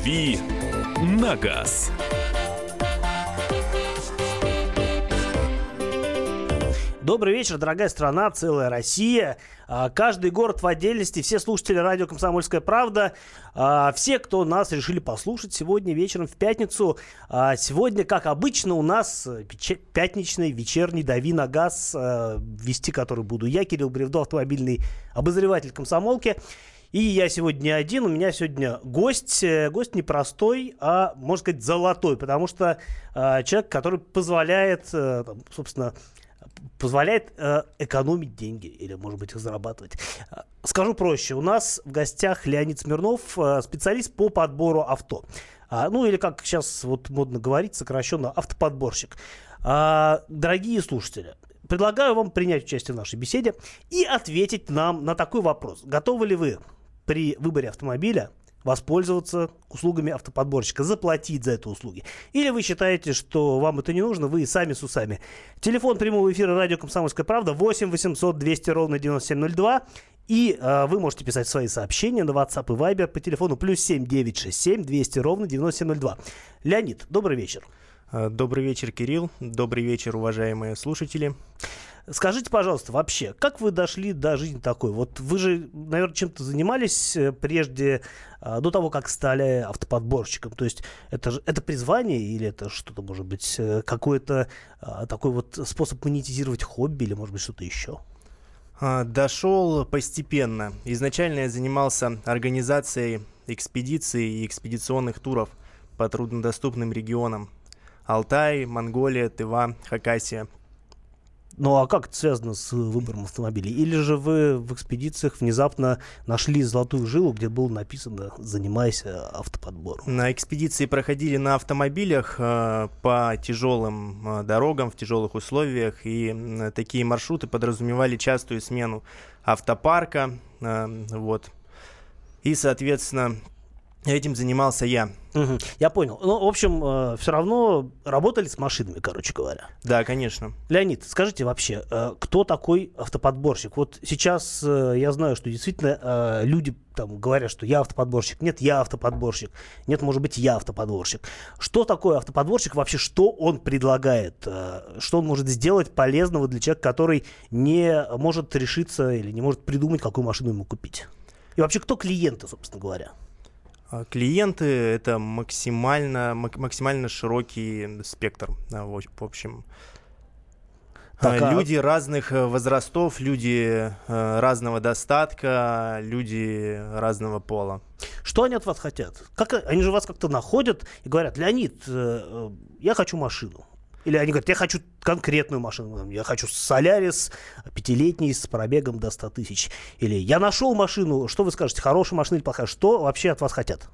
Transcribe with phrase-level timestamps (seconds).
[0.00, 0.38] «Дави
[1.02, 1.90] на газ».
[7.02, 9.36] Добрый вечер, дорогая страна, целая Россия.
[9.68, 13.12] А, каждый город в отдельности, все слушатели радио «Комсомольская правда»,
[13.52, 16.96] а, все, кто нас решили послушать сегодня вечером в пятницу.
[17.28, 19.28] А, сегодня, как обычно, у нас
[19.92, 24.80] пятничный вечерний «Дави на газ», вести который буду я, Кирилл Бревдо, автомобильный
[25.12, 26.36] обозреватель комсомолки.
[26.92, 31.62] И я сегодня один, у меня сегодня гость, э, гость не простой, а, можно сказать,
[31.62, 32.78] золотой, потому что
[33.14, 35.94] э, человек, который позволяет, э, собственно,
[36.80, 39.92] позволяет э, экономить деньги или, может быть, их зарабатывать.
[40.32, 41.34] Э, скажу проще.
[41.34, 45.24] У нас в гостях Леонид Смирнов, э, специалист по подбору авто.
[45.68, 49.16] А, ну, или, как сейчас вот модно говорить, сокращенно автоподборщик.
[49.62, 51.36] А, дорогие слушатели,
[51.68, 53.54] предлагаю вам принять участие в нашей беседе
[53.90, 55.82] и ответить нам на такой вопрос.
[55.84, 56.58] Готовы ли вы
[57.10, 58.30] при выборе автомобиля
[58.62, 62.04] воспользоваться услугами автоподборщика, заплатить за это услуги.
[62.32, 65.18] Или вы считаете, что вам это не нужно, вы сами с усами.
[65.58, 69.82] Телефон прямого эфира радио «Комсомольская правда» 8 800 200 ровно 9702.
[70.28, 74.06] И э, вы можете писать свои сообщения на WhatsApp и Viber по телефону плюс 7
[74.06, 76.16] 967 200 ровно 9702.
[76.62, 77.66] Леонид, добрый вечер.
[78.12, 79.30] Э, добрый вечер, Кирилл.
[79.40, 81.34] Добрый вечер, уважаемые слушатели.
[82.12, 84.90] Скажите, пожалуйста, вообще, как вы дошли до жизни такой?
[84.90, 88.02] Вот вы же, наверное, чем-то занимались э, прежде,
[88.40, 90.50] а, до того, как стали автоподборщиком.
[90.52, 94.48] То есть это, это призвание или это что-то, может быть, э, какой-то
[94.80, 98.00] а, такой вот способ монетизировать хобби или, может быть, что-то еще?
[98.80, 100.72] А, дошел постепенно.
[100.84, 105.50] Изначально я занимался организацией экспедиций и экспедиционных туров
[105.96, 107.50] по труднодоступным регионам.
[108.04, 110.48] Алтай, Монголия, Тыва, Хакасия.
[111.60, 113.70] Ну а как это связано с выбором автомобилей?
[113.70, 120.04] Или же вы в экспедициях внезапно нашли золотую жилу, где было написано «Занимайся автоподбором»?
[120.06, 126.70] На экспедиции проходили на автомобилях э, по тяжелым э, дорогам в тяжелых условиях, и э,
[126.70, 129.02] такие маршруты подразумевали частую смену
[129.44, 131.50] автопарка, э, вот.
[132.42, 133.36] И, соответственно,
[134.06, 135.10] Этим занимался я.
[135.34, 136.18] Угу, я понял.
[136.22, 139.68] Ну, в общем, э, все равно работали с машинами, короче говоря.
[139.84, 140.54] Да, конечно.
[140.70, 143.76] Леонид, скажите вообще, э, кто такой автоподборщик?
[143.76, 148.40] Вот сейчас э, я знаю, что действительно э, люди там говорят, что я автоподборщик.
[148.40, 149.50] Нет, я автоподборщик.
[149.86, 151.20] Нет, может быть, я автоподборщик.
[151.58, 152.74] Что такое автоподборщик?
[152.74, 154.44] Вообще, что он предлагает?
[154.46, 159.62] Э, что он может сделать полезного для человека, который не может решиться или не может
[159.62, 161.06] придумать, какую машину ему купить?
[161.56, 163.12] И вообще, кто клиенты, собственно говоря?
[163.90, 169.64] А, клиенты— это максимально, максимально широкий спектр, в общем.
[171.20, 171.50] Так, а...
[171.52, 177.82] Люди разных э, возрастов, люди э, разного достатка, люди разного пола.
[178.22, 179.22] Что они от вас хотят?
[179.34, 183.66] Как, они же вас как-то находят и говорят, Леонид, э, я хочу машину.
[184.04, 187.30] Или они говорят, я хочу конкретную машину, я хочу Солярис
[187.74, 189.70] пятилетний с пробегом до 100 тысяч.
[189.98, 192.66] Или я нашел машину, что вы скажете, хорошая машина или плохая?
[192.66, 193.88] Что вообще от вас хотят?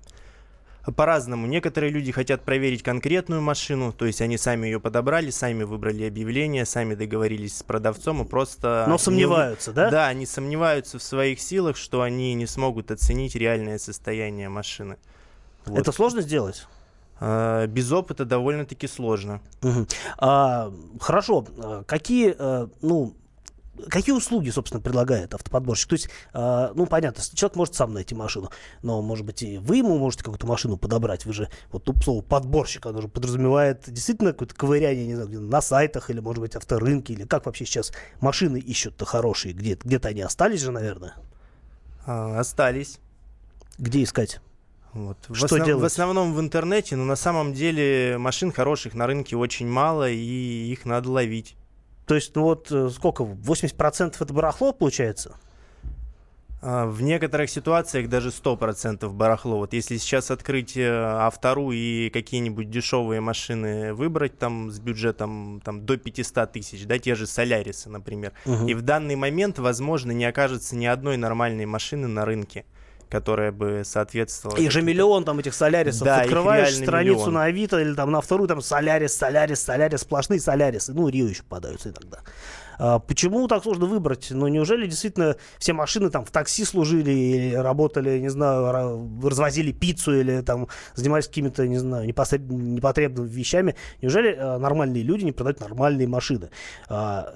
[0.95, 1.49] По-разному.
[1.49, 6.65] Некоторые люди хотят проверить конкретную машину, то есть они сами ее подобрали, сами выбрали объявление,
[6.65, 8.85] сами договорились с продавцом и просто...
[8.87, 9.75] Но сомневаются, не...
[9.75, 9.91] да?
[9.91, 14.97] Да, они сомневаются в своих силах, что они не смогут оценить реальное состояние машины.
[15.65, 15.77] Вот.
[15.77, 16.69] Это сложно сделать?
[17.19, 19.41] А, без опыта довольно-таки сложно.
[19.63, 19.87] Угу.
[20.19, 21.47] А, хорошо.
[21.59, 23.15] А какие, а, ну,
[23.89, 25.89] какие услуги, собственно, предлагает автоподборщик?
[25.89, 28.51] То есть, э, ну, понятно, человек может сам найти машину,
[28.83, 31.27] но, может быть, и вы ему можете какую-то машину подобрать.
[31.27, 35.61] Вы же, вот тут слово подборщик, оно же подразумевает действительно какое-то ковыряние, не знаю, на
[35.61, 39.53] сайтах или, может быть, авторынке, или как вообще сейчас машины ищут-то хорошие?
[39.53, 41.15] Где- где-то они остались же, наверное?
[42.07, 42.99] А, остались.
[43.79, 44.41] Где искать?
[44.97, 45.19] Вот.
[45.33, 45.81] Что в, основ...
[45.81, 50.73] в основном в интернете, но на самом деле машин хороших на рынке очень мало, и
[50.73, 51.55] их надо ловить.
[52.07, 55.37] То есть, ну вот э, сколько, 80% это барахло получается?
[56.63, 59.59] А, в некоторых ситуациях даже 100% барахло.
[59.59, 65.85] Вот если сейчас открыть э, автору и какие-нибудь дешевые машины выбрать там с бюджетом там,
[65.85, 68.67] до 500 тысяч, да, те же Солярисы, например, угу.
[68.67, 72.65] и в данный момент, возможно, не окажется ни одной нормальной машины на рынке
[73.09, 74.59] которая бы соответствовала.
[74.59, 76.05] Их же миллион там этих солярисов.
[76.05, 77.35] Да, Открываешь страницу миллион.
[77.35, 80.93] на Авито или там на вторую там солярис, солярис, солярис, сплошные солярисы.
[80.93, 82.21] Ну, Рио еще попадаются иногда.
[82.79, 84.29] А, почему так сложно выбрать?
[84.31, 90.21] Ну, неужели действительно все машины там в такси служили или работали, не знаю, развозили пиццу
[90.21, 93.77] или там занимались какими-то, не знаю, непотребными вещами?
[94.03, 96.51] Неужели а, нормальные люди не продают нормальные машины?
[96.89, 97.33] А,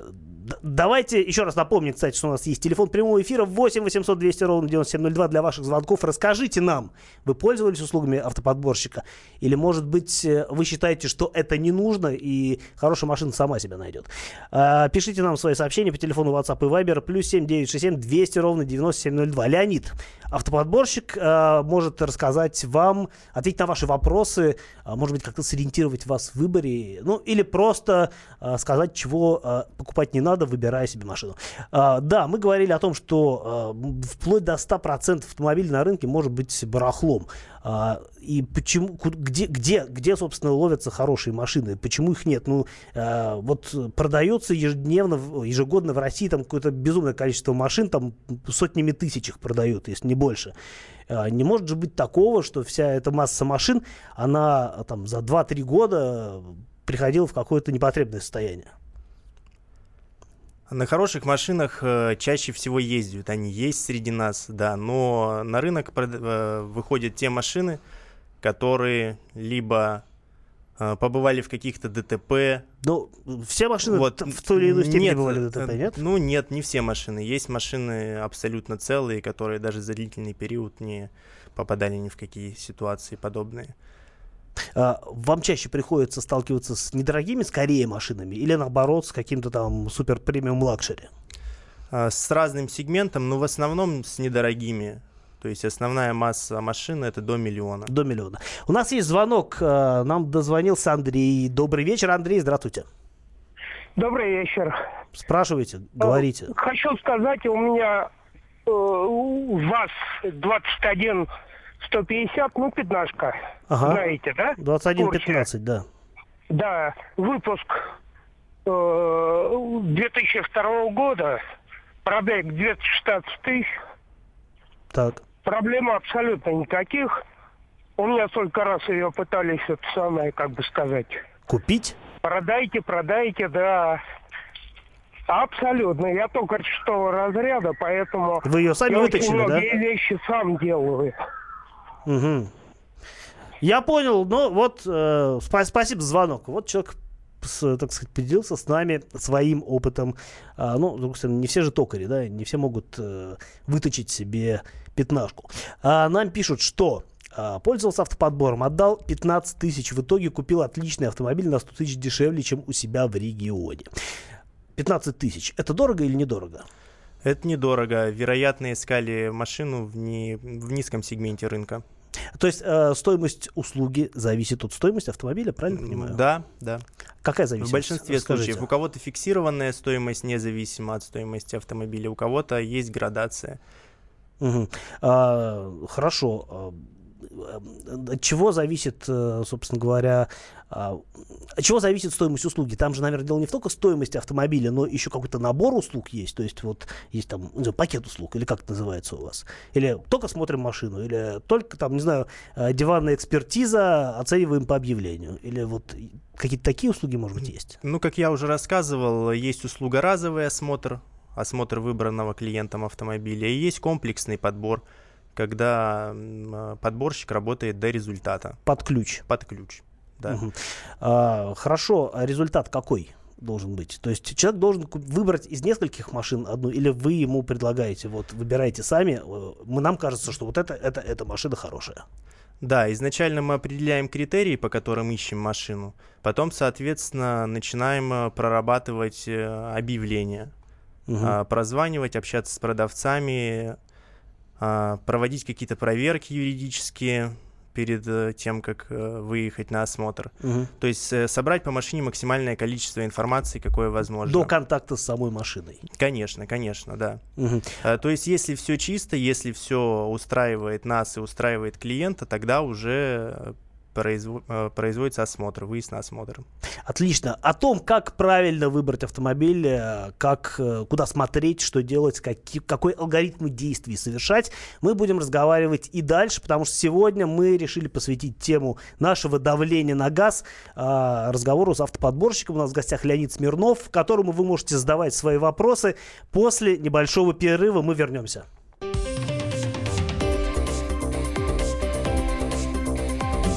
[0.62, 4.44] Давайте еще раз напомним, кстати, что у нас есть телефон прямого эфира 8 800 200
[4.44, 6.04] ровно 9702 для ваших звонков.
[6.04, 6.92] Расскажите нам,
[7.24, 9.04] вы пользовались услугами автоподборщика?
[9.40, 13.76] Или, может быть, э, вы считаете, что это не нужно и хорошая машина сама себя
[13.76, 14.06] найдет?
[14.50, 19.48] А, пишите нам свои сообщения по телефону WhatsApp и Viber плюс 7967 200 ровно 9702.
[19.48, 19.92] Леонид,
[20.30, 26.30] автоподборщик, а, может рассказать вам, ответить на ваши вопросы, а, может быть, как-то сориентировать вас
[26.30, 31.36] в выборе, ну, или просто а, сказать, чего а, покупать не надо выбирая себе машину.
[31.72, 36.32] А, да, мы говорили о том, что а, вплоть до 100% автомобилей на рынке может
[36.32, 37.26] быть барахлом.
[37.62, 41.76] А, и почему, где, где, где, собственно, ловятся хорошие машины?
[41.76, 42.46] Почему их нет?
[42.46, 48.14] Ну, а, вот продается ежедневно, ежегодно в России там какое-то безумное количество машин, там
[48.48, 50.54] сотнями тысяч их продают, если не больше.
[51.08, 53.82] А, не может же быть такого, что вся эта масса машин,
[54.14, 56.42] она там за 2-3 года
[56.86, 58.68] приходила в какое-то непотребное состояние.
[60.70, 65.90] На хороших машинах э, чаще всего ездят, они есть среди нас, да, но на рынок
[65.96, 67.80] э, выходят те машины,
[68.40, 70.04] которые либо
[70.78, 72.64] э, побывали в каких-то ДТП.
[72.84, 73.10] Ну,
[73.48, 75.94] все машины вот, в той или иной степени нет, бывали в ДТП, нет?
[75.96, 77.18] Ну, нет, не все машины.
[77.18, 81.10] Есть машины абсолютно целые, которые даже за длительный период не
[81.56, 83.74] попадали ни в какие ситуации подобные.
[84.74, 90.18] А, вам чаще приходится сталкиваться с недорогими, скорее машинами, или наоборот с каким-то там супер
[90.18, 91.08] премиум luxury?
[91.90, 95.00] А, с разным сегментом, но в основном с недорогими.
[95.40, 97.86] То есть основная масса машин это до миллиона.
[97.88, 98.38] До миллиона.
[98.68, 99.56] У нас есть звонок.
[99.60, 101.48] А, нам дозвонился Андрей.
[101.48, 102.40] Добрый вечер, Андрей.
[102.40, 102.84] Здравствуйте.
[103.96, 104.74] Добрый вечер.
[105.12, 106.46] Спрашивайте, говорите.
[106.56, 108.08] Хочу сказать, у меня
[108.66, 109.90] э, у вас
[110.22, 111.26] 21
[111.90, 113.34] 150, ну, пятнашка.
[113.68, 113.92] Ага.
[113.92, 114.54] Знаете, да?
[114.54, 115.82] 21-15, да.
[116.48, 117.66] Да, выпуск
[118.66, 121.40] э, 2002 года,
[122.04, 123.66] пробег 216 тысяч.
[124.92, 125.22] Так.
[125.44, 127.24] Проблем абсолютно никаких.
[127.96, 131.06] У меня столько раз ее пытались, это самое, как бы сказать...
[131.46, 131.96] Купить?
[132.22, 134.00] Продайте, продайте, да.
[135.26, 136.06] Абсолютно.
[136.06, 138.40] Я только шестого разряда, поэтому...
[138.44, 139.58] Вы ее сами я вытащили, очень да?
[139.58, 141.12] Я вещи сам делаю.
[142.06, 142.48] Угу.
[143.60, 146.48] Я понял, ну вот, э, спа- спасибо за звонок.
[146.48, 146.96] Вот человек
[147.42, 150.16] с, так сказать, поделился с нами своим опытом.
[150.56, 153.36] А, ну, стороны, не все же токари, да, не все могут э,
[153.66, 154.62] выточить себе
[154.94, 155.50] пятнашку.
[155.82, 161.48] А, нам пишут, что а, пользовался автоподбором, отдал 15 тысяч, в итоге купил отличный автомобиль
[161.48, 163.84] на 100 тысяч дешевле, чем у себя в регионе.
[164.76, 165.54] 15 тысяч.
[165.56, 166.64] Это дорого или недорого?
[167.22, 168.08] Это недорого.
[168.10, 171.82] Вероятно, искали машину в, не, в низком сегменте рынка.
[172.38, 176.14] То есть э, стоимость услуги зависит от стоимости автомобиля, правильно понимаю?
[176.14, 176.80] Да, да.
[177.22, 177.70] Какая зависимость?
[177.70, 178.52] В большинстве Расскажите.
[178.52, 178.64] случаев.
[178.64, 183.60] У кого-то фиксированная стоимость независимо от стоимости автомобиля, у кого-то есть градация.
[184.40, 184.68] Угу.
[185.02, 186.74] А, хорошо.
[187.30, 187.60] А,
[188.12, 190.28] от чего зависит, э, собственно говоря,
[190.70, 191.00] а,
[191.56, 192.76] от чего зависит стоимость услуги?
[192.76, 196.36] Там же, наверное, дело не в только стоимости автомобиля, но еще какой-то набор услуг есть.
[196.36, 199.44] То есть вот есть там знаю, пакет услуг, или как это называется у вас?
[199.74, 205.38] Или только смотрим машину, или только там, не знаю, э, диванная экспертиза, оцениваем по объявлению.
[205.42, 205.94] Или вот
[206.36, 207.78] какие-то такие услуги, может быть, есть?
[207.82, 211.00] Ну, как я уже рассказывал, есть услуга разовый осмотр,
[211.34, 214.82] осмотр выбранного клиентом автомобиля, и есть комплексный подбор–
[215.34, 218.56] когда а, подборщик работает до результата.
[218.64, 219.22] Под ключ.
[219.26, 219.82] Под ключ,
[220.18, 220.34] да.
[220.34, 220.52] Угу.
[221.00, 223.14] А, хорошо, а результат какой?
[223.40, 223.98] должен быть.
[224.02, 228.82] То есть человек должен выбрать из нескольких машин одну, или вы ему предлагаете, вот выбирайте
[228.82, 229.20] сами.
[229.22, 232.04] Э, мы, нам кажется, что вот это, это, эта машина хорошая.
[232.60, 235.94] Да, изначально мы определяем критерии, по которым ищем машину.
[236.22, 240.52] Потом, соответственно, начинаем э, прорабатывать э, объявления,
[241.06, 241.44] угу.
[241.48, 243.76] прозванивать, общаться с продавцами,
[244.60, 247.32] проводить какие-то проверки юридические
[247.72, 250.30] перед э, тем, как э, выехать на осмотр.
[250.42, 250.66] Угу.
[250.80, 254.32] То есть э, собрать по машине максимальное количество информации, какое возможно.
[254.32, 255.78] До контакта с самой машиной.
[255.96, 257.20] Конечно, конечно, да.
[257.36, 257.62] Угу.
[258.02, 263.54] То есть если все чисто, если все устраивает нас и устраивает клиента, тогда уже
[263.94, 266.40] производится э, производится осмотр, выезд на осмотр.
[266.84, 267.34] Отлично.
[267.42, 272.92] О том, как правильно выбрать автомобиль, э, как, э, куда смотреть, что делать, какие, какой
[272.92, 278.78] алгоритм действий совершать, мы будем разговаривать и дальше, потому что сегодня мы решили посвятить тему
[278.98, 280.44] нашего давления на газ
[280.74, 282.56] разговору с автоподборщиком.
[282.56, 285.96] У нас в гостях Леонид Смирнов, которому вы можете задавать свои вопросы.
[286.30, 288.44] После небольшого перерыва мы вернемся.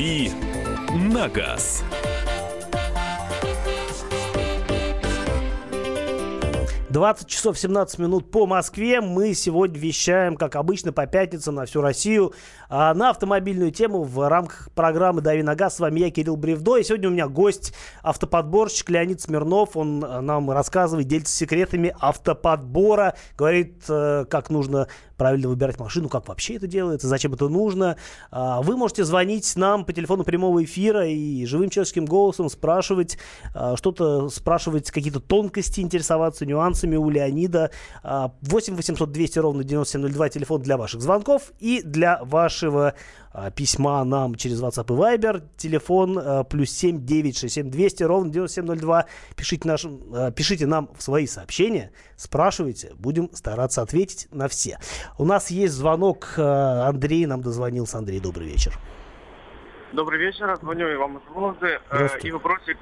[0.00, 0.30] «Дави
[1.12, 1.84] на газ».
[6.88, 9.00] 20 часов 17 минут по Москве.
[9.00, 12.32] Мы сегодня вещаем, как обычно, по пятницам на всю Россию
[12.68, 15.76] а, на автомобильную тему в рамках программы «Дави на газ».
[15.76, 16.78] С вами я, Кирилл Бревдо.
[16.78, 19.76] И сегодня у меня гость, автоподборщик Леонид Смирнов.
[19.76, 23.14] Он а, нам рассказывает, делится секретами автоподбора.
[23.36, 24.88] Говорит, а, как нужно
[25.20, 27.98] правильно выбирать машину, как вообще это делается, зачем это нужно.
[28.30, 33.18] А, вы можете звонить нам по телефону прямого эфира и живым человеческим голосом спрашивать
[33.54, 37.70] а, что-то, спрашивать какие-то тонкости, интересоваться нюансами у Леонида.
[38.02, 42.94] 8 800 200 ровно 9702 телефон для ваших звонков и для вашего
[43.54, 45.42] письма нам через WhatsApp и Viber.
[45.56, 49.06] Телефон а, плюс 7 967 200 ровно 9702.
[49.36, 52.92] Пишите, нашим, а, пишите нам в свои сообщения, спрашивайте.
[52.98, 54.78] Будем стараться ответить на все.
[55.18, 56.34] У нас есть звонок.
[56.38, 57.98] Андрей нам дозвонился.
[57.98, 58.78] Андрей, добрый вечер.
[59.92, 60.56] Добрый вечер.
[60.62, 61.80] Звоню вам из Вологды.
[61.90, 62.78] Э, и вопросик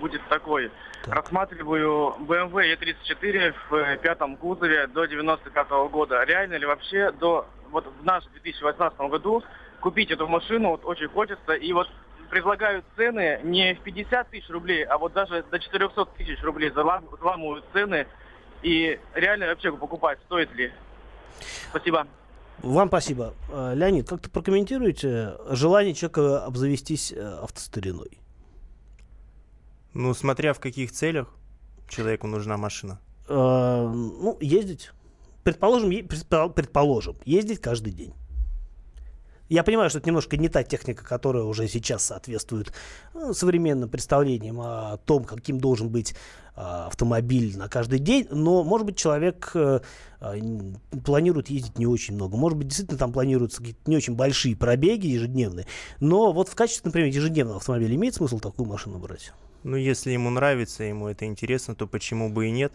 [0.00, 0.70] будет такой.
[1.04, 1.14] Так.
[1.14, 6.24] Рассматриваю BMW E34 в пятом кузове до 95 -го года.
[6.24, 9.42] Реально ли вообще до вот в наш 2018 году
[9.80, 11.52] купить эту машину вот очень хочется.
[11.54, 11.88] И вот
[12.30, 17.64] предлагают цены не в 50 тысяч рублей, а вот даже до 400 тысяч рублей заламывают
[17.72, 18.06] цены.
[18.62, 20.72] И реально вообще покупать стоит ли?
[21.70, 22.06] Спасибо.
[22.62, 23.34] Вам спасибо.
[23.52, 28.18] Э, Леонид, как-то прокомментируете желание человека обзавестись э, автостариной?
[29.96, 31.34] Ну, смотря в каких целях
[31.88, 33.00] человеку нужна машина.
[33.28, 34.90] Э, ну, ездить.
[35.42, 35.90] Предположим,
[36.52, 38.12] предположим, ездить каждый день.
[39.48, 42.74] Я понимаю, что это немножко не та техника, которая уже сейчас соответствует
[43.14, 46.14] ну, современным представлениям о том, каким должен быть
[46.56, 49.80] а, автомобиль на каждый день, но, может быть, человек а,
[51.06, 52.36] планирует ездить не очень много.
[52.36, 55.66] Может быть, действительно там планируются какие-то не очень большие пробеги ежедневные,
[56.00, 59.32] но вот в качестве, например, ежедневного автомобиля имеет смысл такую машину брать?
[59.66, 62.72] Ну, если ему нравится, ему это интересно, то почему бы и нет?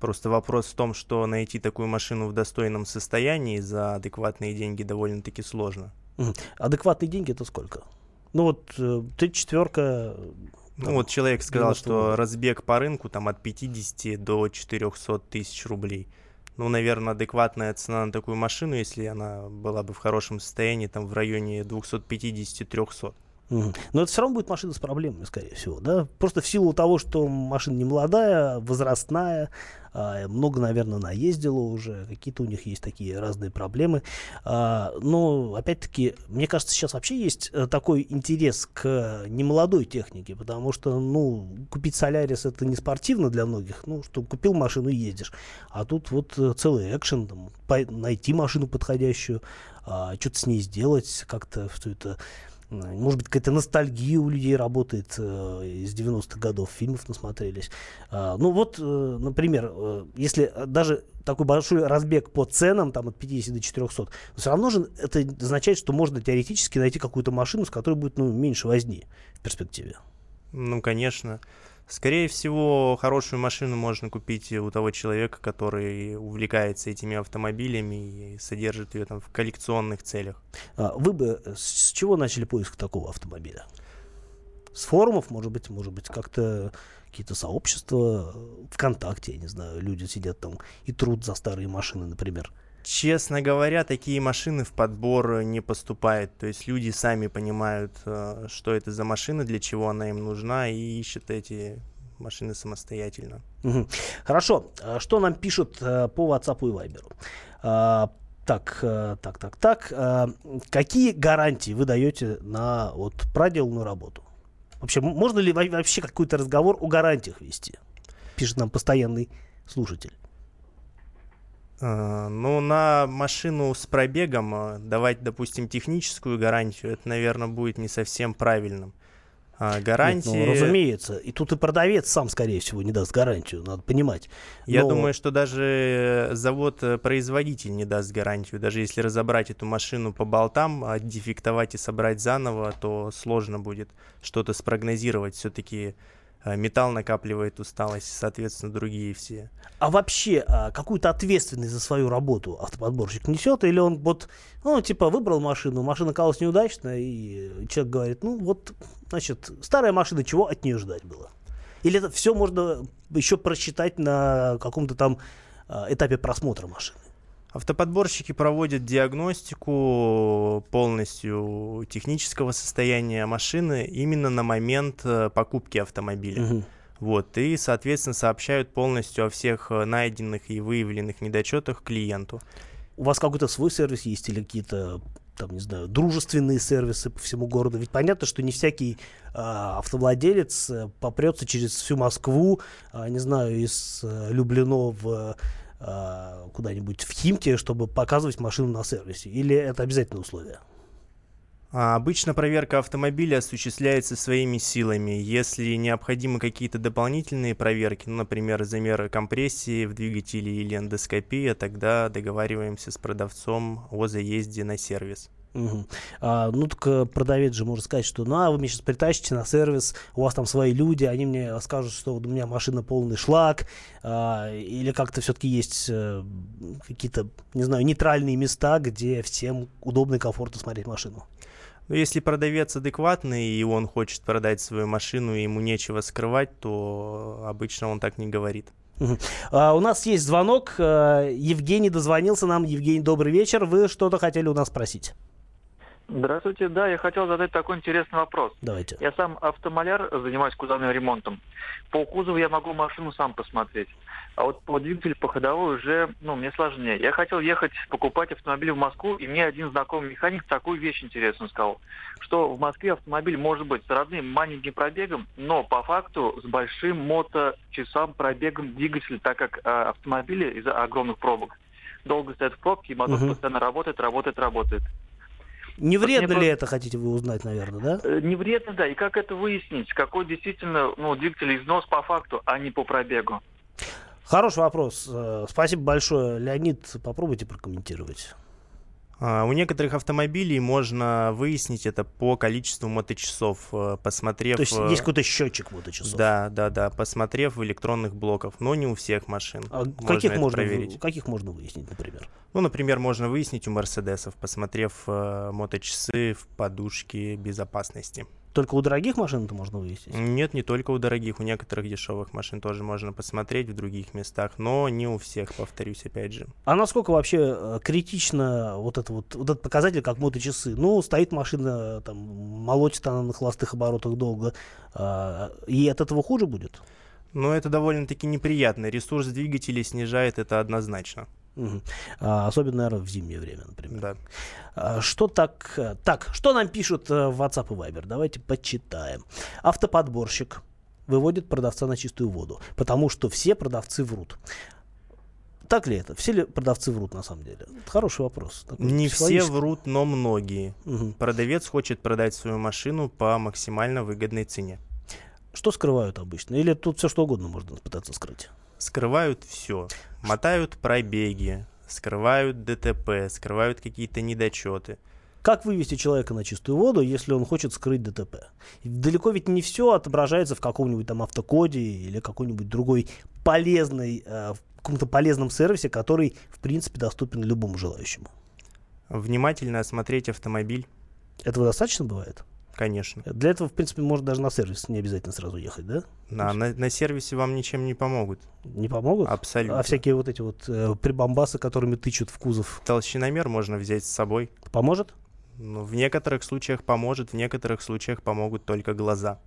[0.00, 5.40] Просто вопрос в том, что найти такую машину в достойном состоянии за адекватные деньги довольно-таки
[5.40, 5.92] сложно.
[6.58, 7.84] Адекватные деньги это сколько?
[8.32, 10.16] Ну вот э, ты четверка.
[10.78, 16.08] Ну вот человек сказал, что разбег по рынку там от 50 до 400 тысяч рублей.
[16.56, 21.06] Ну, наверное, адекватная цена на такую машину, если она была бы в хорошем состоянии, там
[21.06, 23.14] в районе 250-300.
[23.52, 26.06] Но это все равно будет машина с проблемами, скорее всего, да?
[26.18, 29.50] Просто в силу того, что машина не молодая, возрастная,
[29.94, 34.02] а, много, наверное, наездила уже, какие-то у них есть такие разные проблемы.
[34.44, 40.72] А, но, опять-таки, мне кажется, сейчас вообще есть э, такой интерес к немолодой технике, потому
[40.72, 45.32] что, ну, купить Солярис это не спортивно для многих, ну, что купил машину и ездишь.
[45.70, 47.50] А тут вот э, целый экшен, там,
[47.90, 49.42] найти машину подходящую,
[49.84, 52.16] а, что-то с ней сделать, как-то все это
[52.72, 55.22] может быть, какая-то ностальгия у людей работает э,
[55.66, 57.70] из 90-х годов, фильмов насмотрелись.
[58.10, 63.16] Э, ну вот, э, например, э, если даже такой большой разбег по ценам, там от
[63.18, 67.70] 50 до 400, все равно же это означает, что можно теоретически найти какую-то машину, с
[67.70, 69.96] которой будет ну, меньше возни в перспективе.
[70.52, 71.40] Ну, конечно.
[71.88, 78.94] Скорее всего, хорошую машину можно купить у того человека, который увлекается этими автомобилями и содержит
[78.94, 80.42] ее там в коллекционных целях.
[80.76, 83.66] А вы бы с чего начали поиск такого автомобиля?
[84.74, 86.72] С форумов, может быть, может быть, как-то
[87.06, 88.34] какие-то сообщества
[88.70, 92.50] ВКонтакте, я не знаю, люди сидят там и труд за старые машины, например.
[92.82, 96.36] Честно говоря, такие машины в подбор не поступают.
[96.38, 100.68] То есть люди сами понимают, э, что это за машина, для чего она им нужна,
[100.68, 101.80] и ищут эти
[102.18, 103.40] машины самостоятельно.
[103.64, 103.88] Угу.
[104.24, 104.70] Хорошо.
[104.82, 107.12] А что нам пишут э, по WhatsApp и Viber?
[107.62, 108.10] А,
[108.44, 109.92] Так, э, так, так, так.
[109.92, 110.26] Э,
[110.70, 114.24] какие гарантии вы даете на вот проделанную работу?
[114.80, 117.74] Вообще, можно ли вообще какой-то разговор о гарантиях вести?
[118.34, 119.28] Пишет нам постоянный
[119.66, 120.12] слушатель.
[121.82, 128.94] Ну, на машину с пробегом давать, допустим, техническую гарантию, это, наверное, будет не совсем правильным.
[129.58, 130.30] А, гарантии...
[130.30, 131.16] Нет, ну, разумеется.
[131.18, 134.28] И тут и продавец сам, скорее всего, не даст гарантию, надо понимать.
[134.66, 134.72] Но...
[134.72, 138.60] Я думаю, что даже завод-производитель не даст гарантию.
[138.60, 144.52] Даже если разобрать эту машину по болтам, дефектовать и собрать заново, то сложно будет что-то
[144.52, 145.34] спрогнозировать.
[145.34, 145.94] Все-таки а,
[146.44, 149.50] металл накапливает усталость, соответственно, другие все.
[149.78, 153.64] А вообще, а, какую-то ответственность за свою работу автоподборщик несет?
[153.64, 154.28] Или он вот,
[154.64, 158.72] ну, типа, выбрал машину, машина оказалась неудачная, и человек говорит, ну, вот,
[159.08, 161.30] значит, старая машина, чего от нее ждать было?
[161.82, 165.18] Или это все можно еще просчитать на каком-то там
[165.68, 167.01] а, этапе просмотра машины?
[167.52, 176.42] Автоподборщики проводят диагностику полностью технического состояния машины именно на момент э, покупки автомобиля.
[176.42, 176.64] Угу.
[177.00, 182.40] Вот, и, соответственно, сообщают полностью о всех э, найденных и выявленных недочетах клиенту.
[182.96, 185.02] У вас какой-то свой сервис есть или какие-то
[185.36, 187.78] там, не знаю, дружественные сервисы по всему городу.
[187.78, 188.96] Ведь понятно, что не всякий э,
[189.34, 192.60] автовладелец попрется через всю Москву,
[192.92, 195.34] э, не знаю, из э, Люблино в э,
[196.52, 199.30] куда-нибудь в Химте, чтобы показывать машину на сервисе?
[199.30, 200.60] Или это обязательное условие?
[201.74, 205.12] А обычно проверка автомобиля осуществляется своими силами.
[205.12, 212.90] Если необходимы какие-то дополнительные проверки, ну, например, замеры компрессии в двигателе или эндоскопия, тогда договариваемся
[212.90, 215.30] с продавцом о заезде на сервис.
[215.54, 215.86] Угу.
[216.20, 219.44] А, ну, так продавец же может сказать, что ну, а вы меня сейчас притащите на
[219.44, 223.66] сервис, у вас там свои люди, они мне скажут, что у меня машина полный шлак,
[224.02, 226.24] а, или как-то все-таки есть а,
[226.86, 231.24] какие-то, не знаю, нейтральные места, где всем удобно и комфортно смотреть машину.
[231.88, 237.42] Ну, если продавец адекватный, и он хочет продать свою машину, и ему нечего скрывать, то
[237.44, 238.68] обычно он так не говорит.
[239.50, 240.74] А, у нас есть звонок.
[240.78, 242.64] А, Евгений дозвонился нам.
[242.64, 243.64] Евгений, добрый вечер.
[243.64, 245.14] Вы что-то хотели у нас спросить?
[246.14, 248.52] Здравствуйте, да, я хотел задать такой интересный вопрос.
[248.60, 248.96] Давайте.
[249.00, 251.40] Я сам автомаляр, занимаюсь кузовным ремонтом.
[251.90, 253.88] По кузову я могу машину сам посмотреть.
[254.36, 256.98] А вот по двигателю, по ходовой уже, ну, мне сложнее.
[256.98, 261.48] Я хотел ехать покупать автомобиль в Москву, и мне один знакомый механик такую вещь интересную
[261.48, 261.80] сказал,
[262.20, 267.06] что в Москве автомобиль может быть с родным маленьким пробегом, но по факту с большим
[267.06, 271.58] моточасам пробегом двигателя, так как э, автомобили из-за огромных пробок
[272.04, 273.28] долго стоят в пробке, и мотор угу.
[273.28, 274.82] постоянно работает, работает, работает.
[275.78, 278.00] Не вредно ли это, хотите вы узнать, наверное, да?
[278.04, 278.86] Э, не вредно, да.
[278.86, 279.92] И как это выяснить?
[279.92, 283.40] Какой действительно ну, двигатель износ по факту, а не по пробегу?
[284.24, 285.08] Хороший вопрос.
[285.12, 286.38] Э, спасибо большое.
[286.38, 288.34] Леонид, попробуйте прокомментировать.
[289.24, 294.56] А, у некоторых автомобилей можно выяснить это по количеству моточасов, э, посмотрев...
[294.56, 296.16] То есть есть какой-то счетчик моточасов?
[296.16, 299.62] Да, да, да, посмотрев в электронных блоках, но не у всех машин.
[299.70, 300.98] А можно каких, можно, проверить.
[300.98, 302.28] каких можно выяснить, например?
[302.52, 308.26] Ну, например, можно выяснить у Мерседесов, посмотрев э, моточасы в подушке безопасности.
[308.52, 310.14] Только у дорогих машин это можно выяснить?
[310.14, 314.52] Нет, не только у дорогих, у некоторых дешевых машин тоже можно посмотреть в других местах,
[314.58, 316.46] но не у всех, повторюсь опять же.
[316.64, 320.76] А насколько вообще э, критично вот, это вот, вот этот показатель, как моточасы?
[320.76, 324.52] Ну, стоит машина, там, молотит она на холостых оборотах долго,
[324.94, 326.82] а, и от этого хуже будет?
[327.32, 328.86] Ну, это довольно-таки неприятно.
[328.90, 331.26] Ресурс двигателя снижает это однозначно.
[331.56, 331.80] Угу.
[332.20, 334.00] А, особенно, наверное, в зимнее время, например.
[334.00, 334.16] Да.
[334.74, 335.74] А, что так...
[335.76, 338.06] Э, так, что нам пишут э, в WhatsApp и Viber?
[338.06, 339.24] Давайте почитаем.
[339.62, 340.62] Автоподборщик
[341.06, 344.38] выводит продавца на чистую воду, потому что все продавцы врут.
[345.68, 346.14] Так ли это?
[346.14, 347.58] Все ли продавцы врут на самом деле?
[347.60, 348.64] Это хороший вопрос.
[348.68, 350.74] Такой Не все врут, но многие.
[350.86, 351.12] Угу.
[351.18, 354.78] Продавец хочет продать свою машину по максимально выгодной цене.
[355.54, 356.54] Что скрывают обычно?
[356.54, 358.48] Или тут все что угодно можно пытаться скрыть?
[358.82, 359.88] скрывают все.
[360.22, 364.98] Мотают пробеги, скрывают ДТП, скрывают какие-то недочеты.
[365.42, 368.36] Как вывести человека на чистую воду, если он хочет скрыть ДТП?
[368.84, 373.08] Далеко ведь не все отображается в каком-нибудь там автокоде или какой-нибудь другой
[373.42, 378.28] полезной, э, в каком-то полезном сервисе, который, в принципе, доступен любому желающему.
[379.08, 380.86] Внимательно осмотреть автомобиль.
[381.42, 382.44] Этого достаточно бывает?
[382.82, 383.22] Конечно.
[383.24, 386.02] Для этого, в принципе, можно даже на сервис не обязательно сразу ехать, да?
[386.30, 388.40] На, на, на сервисе вам ничем не помогут.
[388.64, 389.28] Не помогут?
[389.28, 389.78] Абсолютно.
[389.78, 392.82] А всякие вот эти вот э, прибамбасы, которыми тычут в кузов?
[392.84, 394.50] Толщиномер можно взять с собой.
[394.72, 395.14] Поможет?
[395.58, 399.38] Ну, в некоторых случаях поможет, в некоторых случаях помогут только глаза.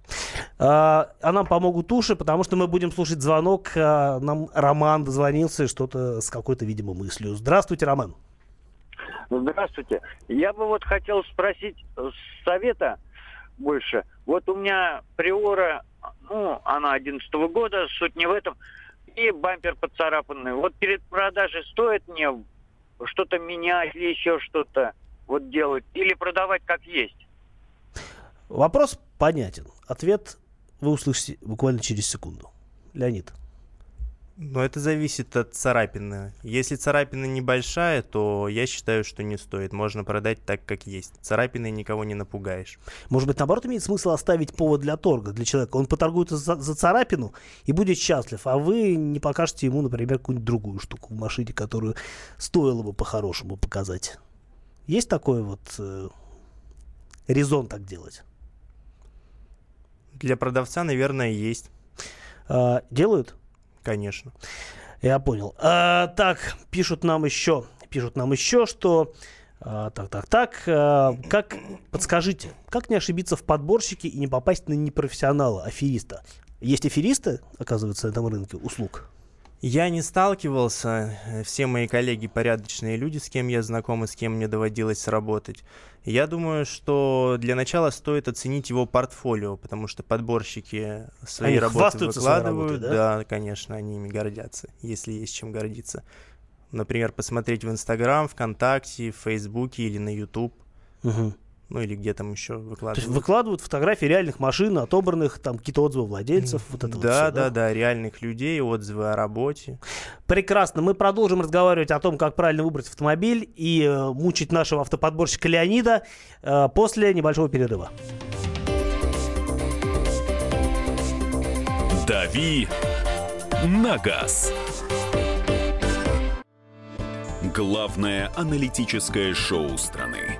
[0.57, 3.71] А, а нам помогут уши, потому что мы будем слушать звонок.
[3.75, 7.35] А, нам Роман дозвонился что-то с какой-то, видимо, мыслью.
[7.35, 8.15] Здравствуйте, Роман.
[9.29, 9.99] Здравствуйте.
[10.29, 11.75] Я бы вот хотел спросить
[12.45, 12.97] совета
[13.57, 14.03] больше.
[14.25, 15.83] Вот у меня приора,
[16.29, 18.57] ну, она 11 -го года, суть не в этом,
[19.15, 20.53] и бампер поцарапанный.
[20.53, 22.29] Вот перед продажей стоит мне
[23.05, 24.93] что-то менять или еще что-то
[25.27, 27.27] вот делать, или продавать как есть?
[28.49, 29.65] Вопрос понятен.
[29.87, 30.37] Ответ
[30.81, 32.51] вы услышите буквально через секунду.
[32.93, 33.33] Леонид.
[34.37, 36.33] Но это зависит от царапины.
[36.43, 39.71] Если царапина небольшая, то я считаю, что не стоит.
[39.71, 41.13] Можно продать так, как есть.
[41.21, 42.77] Царапиной никого не напугаешь.
[43.09, 45.77] Может быть, наоборот, имеет смысл оставить повод для торга для человека.
[45.77, 50.45] Он поторгует за, за царапину и будет счастлив, а вы не покажете ему, например, какую-нибудь
[50.45, 51.95] другую штуку в машине, которую
[52.37, 54.17] стоило бы по-хорошему показать.
[54.85, 56.09] Есть такой вот э,
[57.29, 58.23] резон так делать?
[60.13, 61.69] Для продавца, наверное, есть.
[62.49, 63.35] А, делают?
[63.85, 64.33] Конечно.
[65.01, 65.55] Я понял.
[65.59, 69.13] А, так, пишут нам еще, пишут нам еще, что
[69.61, 70.63] а, так, так, так.
[70.67, 71.55] А, как
[71.91, 76.23] подскажите, как не ошибиться в подборщике и не попасть на непрофессионала, афериста?
[76.61, 79.11] Есть аферисты, оказывается, на этом рынке услуг?
[79.61, 81.17] Я не сталкивался.
[81.43, 85.63] Все мои коллеги порядочные люди, с кем я знаком и с кем мне доводилось работать.
[86.03, 92.05] Я думаю, что для начала стоит оценить его портфолио, потому что подборщики свои они работы
[92.05, 92.71] выкладывают.
[92.73, 93.17] Работой, да?
[93.17, 96.03] да, конечно, они ими гордятся, если есть чем гордиться.
[96.71, 100.53] Например, посмотреть в Инстаграм, ВКонтакте, в Фейсбуке или на Ютуб.
[101.03, 101.33] Угу
[101.69, 102.95] ну или где там еще выкладывают.
[102.95, 107.01] То есть выкладывают фотографии реальных машин, отобранных, там какие-то отзывы владельцев, вот это да, вот
[107.01, 109.79] все, да, да, да, реальных людей, отзывы о работе.
[110.27, 110.81] Прекрасно.
[110.81, 116.03] Мы продолжим разговаривать о том, как правильно выбрать автомобиль и э, мучить нашего автоподборщика Леонида
[116.41, 117.89] э, после небольшого перерыва.
[122.07, 122.67] Дави
[123.65, 124.53] на газ.
[127.55, 130.39] Главное аналитическое шоу страны.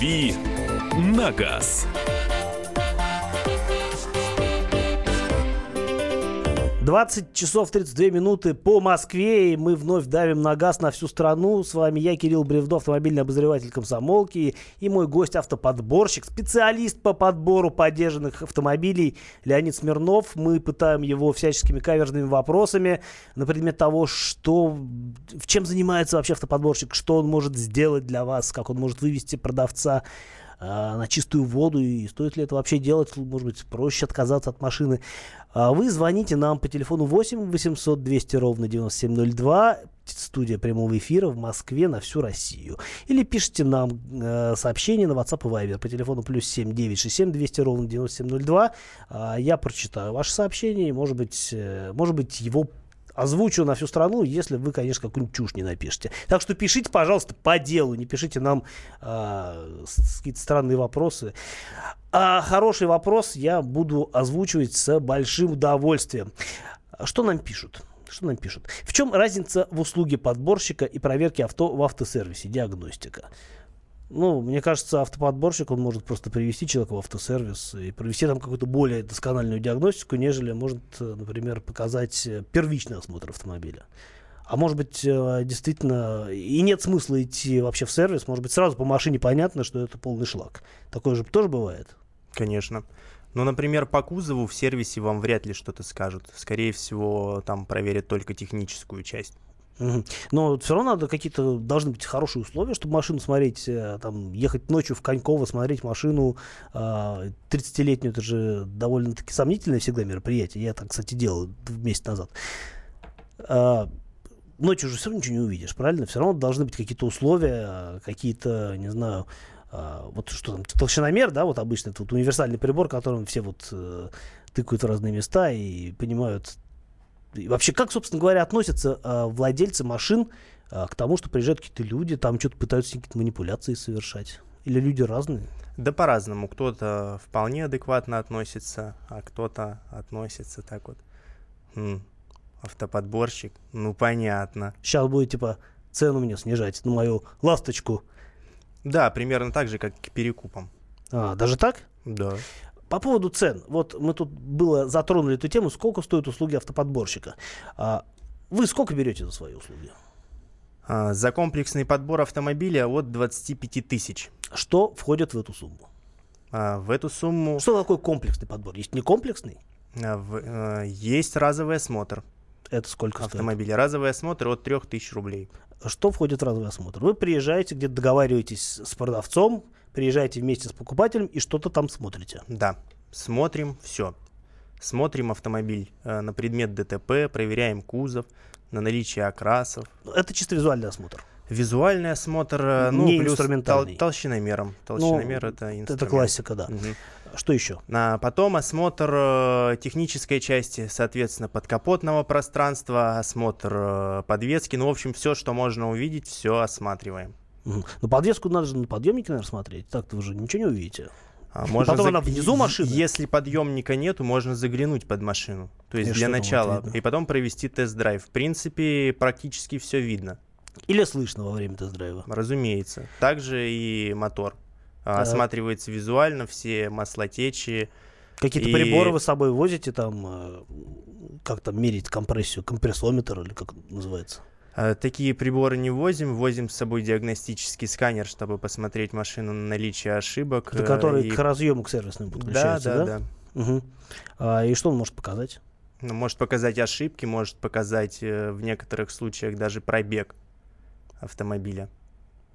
[0.00, 0.32] «Дави
[0.96, 1.86] на газ».
[6.82, 11.62] 20 часов 32 минуты по Москве, и мы вновь давим на газ на всю страну.
[11.62, 17.70] С вами я, Кирилл Бревдо, автомобильный обозреватель комсомолки, и мой гость автоподборщик, специалист по подбору
[17.70, 20.34] поддержанных автомобилей Леонид Смирнов.
[20.36, 23.02] Мы пытаем его всяческими каверзными вопросами
[23.34, 28.52] на предмет того, что, в чем занимается вообще автоподборщик, что он может сделать для вас,
[28.52, 30.02] как он может вывести продавца
[30.60, 34.60] а, на чистую воду, и стоит ли это вообще делать, может быть, проще отказаться от
[34.60, 35.00] машины.
[35.52, 41.36] А вы звоните нам по телефону 8 800 200 ровно 9702, студия прямого эфира в
[41.36, 42.76] Москве на всю Россию.
[43.06, 47.60] Или пишите нам э, сообщение на WhatsApp и Viber по телефону плюс 7 967 200
[47.62, 48.72] ровно 9702.
[49.08, 52.68] Э, я прочитаю ваше сообщение, и, может быть, э, может быть, его
[53.20, 56.10] озвучу на всю страну, если вы, конечно, какую-нибудь чушь не напишете.
[56.26, 58.64] Так что пишите, пожалуйста, по делу, не пишите нам
[59.02, 59.84] э,
[60.18, 61.34] какие-то странные вопросы.
[62.12, 66.32] А хороший вопрос я буду озвучивать с большим удовольствием.
[67.04, 67.82] Что нам пишут?
[68.08, 68.68] Что нам пишут?
[68.84, 73.28] В чем разница в услуге подборщика и проверки авто в автосервисе, диагностика?
[74.10, 78.66] Ну, мне кажется, автоподборщик, он может просто привести человека в автосервис и провести там какую-то
[78.66, 83.84] более доскональную диагностику, нежели может, например, показать первичный осмотр автомобиля.
[84.50, 88.76] А может быть, э, действительно, и нет смысла идти вообще в сервис, может быть, сразу
[88.76, 90.64] по машине понятно, что это полный шлак.
[90.90, 91.96] Такое же тоже бывает?
[92.32, 92.82] Конечно.
[93.34, 96.24] Ну, например, по кузову в сервисе вам вряд ли что-то скажут.
[96.34, 99.34] Скорее всего, там проверят только техническую часть.
[100.30, 104.70] Но все равно надо какие-то должны быть хорошие условия, чтобы машину смотреть, э, там, ехать
[104.70, 106.36] ночью в Коньково, смотреть машину
[106.74, 110.64] 30-летнюю, а, это же довольно-таки сомнительное всегда мероприятие.
[110.64, 112.30] Я так, кстати, делал месяц назад.
[113.38, 113.88] А,
[114.58, 116.06] ночью уже все равно ничего не увидишь, правильно?
[116.06, 119.26] Все равно должны быть какие-то условия, какие-то, не знаю,
[119.72, 123.68] а, вот что там, толщиномер, да, вот обычно это вот универсальный прибор, которым все вот
[123.72, 124.08] э,
[124.52, 126.56] тыкают в разные места и понимают,
[127.34, 130.28] и вообще, как, собственно говоря, относятся э, владельцы машин
[130.70, 134.40] э, к тому, что приезжают какие-то люди, там что-то пытаются какие-то манипуляции совершать?
[134.64, 135.42] Или люди разные?
[135.76, 136.48] Да по-разному.
[136.48, 140.98] Кто-то вполне адекватно относится, а кто-то относится так вот.
[141.76, 142.02] М,
[142.62, 144.74] автоподборщик, ну понятно.
[144.82, 145.58] Сейчас будет типа
[145.92, 148.02] цену мне снижать на мою ласточку.
[148.84, 150.70] Да, примерно так же, как к перекупам.
[151.12, 151.82] А, даже так?
[152.04, 152.36] Да.
[152.90, 153.62] По поводу цен.
[153.68, 157.36] Вот мы тут было затронули эту тему, сколько стоят услуги автоподборщика.
[157.76, 158.04] А,
[158.50, 159.92] вы сколько берете за свои услуги?
[160.88, 164.30] А, за комплексный подбор автомобиля от 25 тысяч.
[164.52, 165.88] Что входит в эту сумму?
[166.50, 167.60] А, в эту сумму...
[167.60, 168.74] Что такое комплексный подбор?
[168.74, 169.60] Есть не комплексный?
[170.02, 172.24] А, в, а, есть разовый осмотр.
[172.72, 173.66] Это сколько автомобиля?
[173.66, 173.76] Стоит?
[173.76, 175.48] Разовый осмотр от 3000 рублей.
[175.86, 176.98] Что входит в разовый осмотр?
[176.98, 182.42] Вы приезжаете, где-то договариваетесь с продавцом, приезжаете вместе с покупателем и что-то там смотрите.
[182.48, 182.76] Да,
[183.10, 184.14] смотрим все.
[184.80, 188.26] Смотрим автомобиль э, на предмет ДТП, проверяем кузов,
[188.70, 189.84] на наличие окрасов.
[190.14, 191.24] Это чисто визуальный осмотр.
[191.50, 193.38] Визуальный осмотр, э, ну, Не плюс.
[193.38, 194.74] Тол- толщиномером.
[194.86, 195.90] Толщиномер ну, это инструмент.
[195.90, 196.66] Это классика, да.
[196.66, 197.36] Угу.
[197.36, 197.80] Что еще?
[197.92, 204.76] А потом осмотр э, технической части, соответственно, подкапотного пространства, осмотр э, подвески.
[204.76, 207.34] Ну, в общем, все, что можно увидеть, все осматриваем.
[207.64, 207.84] Угу.
[208.02, 209.88] Но подвеску надо же на подъемнике, наверное, смотреть.
[209.88, 211.10] Так-то вы же ничего не увидите.
[211.52, 212.08] А можно потом за...
[212.10, 212.86] она внизу машины.
[212.88, 215.68] Если подъемника нету, можно заглянуть под машину.
[215.90, 216.84] То есть и для начала.
[216.94, 218.24] И потом провести тест-драйв.
[218.24, 220.38] В принципе, практически все видно.
[220.86, 222.24] Или слышно во время тест-драйва.
[222.26, 223.08] Разумеется.
[223.18, 224.54] Также и мотор.
[225.04, 225.20] Так.
[225.20, 227.90] Осматривается визуально, все маслотечи.
[228.36, 228.72] Какие-то и...
[228.72, 230.62] приборы вы с собой возите, там, э,
[231.42, 234.40] как там мерить компрессию, компрессометр или как называется?
[234.74, 240.16] А, такие приборы не возим, возим с собой диагностический сканер, чтобы посмотреть машину на наличие
[240.16, 240.72] ошибок.
[240.72, 241.30] Это который и...
[241.30, 242.98] к разъему, к сервисному подключается, да?
[242.98, 243.18] Да, да.
[243.54, 243.62] да.
[243.62, 243.82] Угу.
[244.38, 245.60] А, и что он может показать?
[246.00, 250.34] Ну, может показать ошибки, может показать э, в некоторых случаях даже пробег
[251.20, 251.88] автомобиля.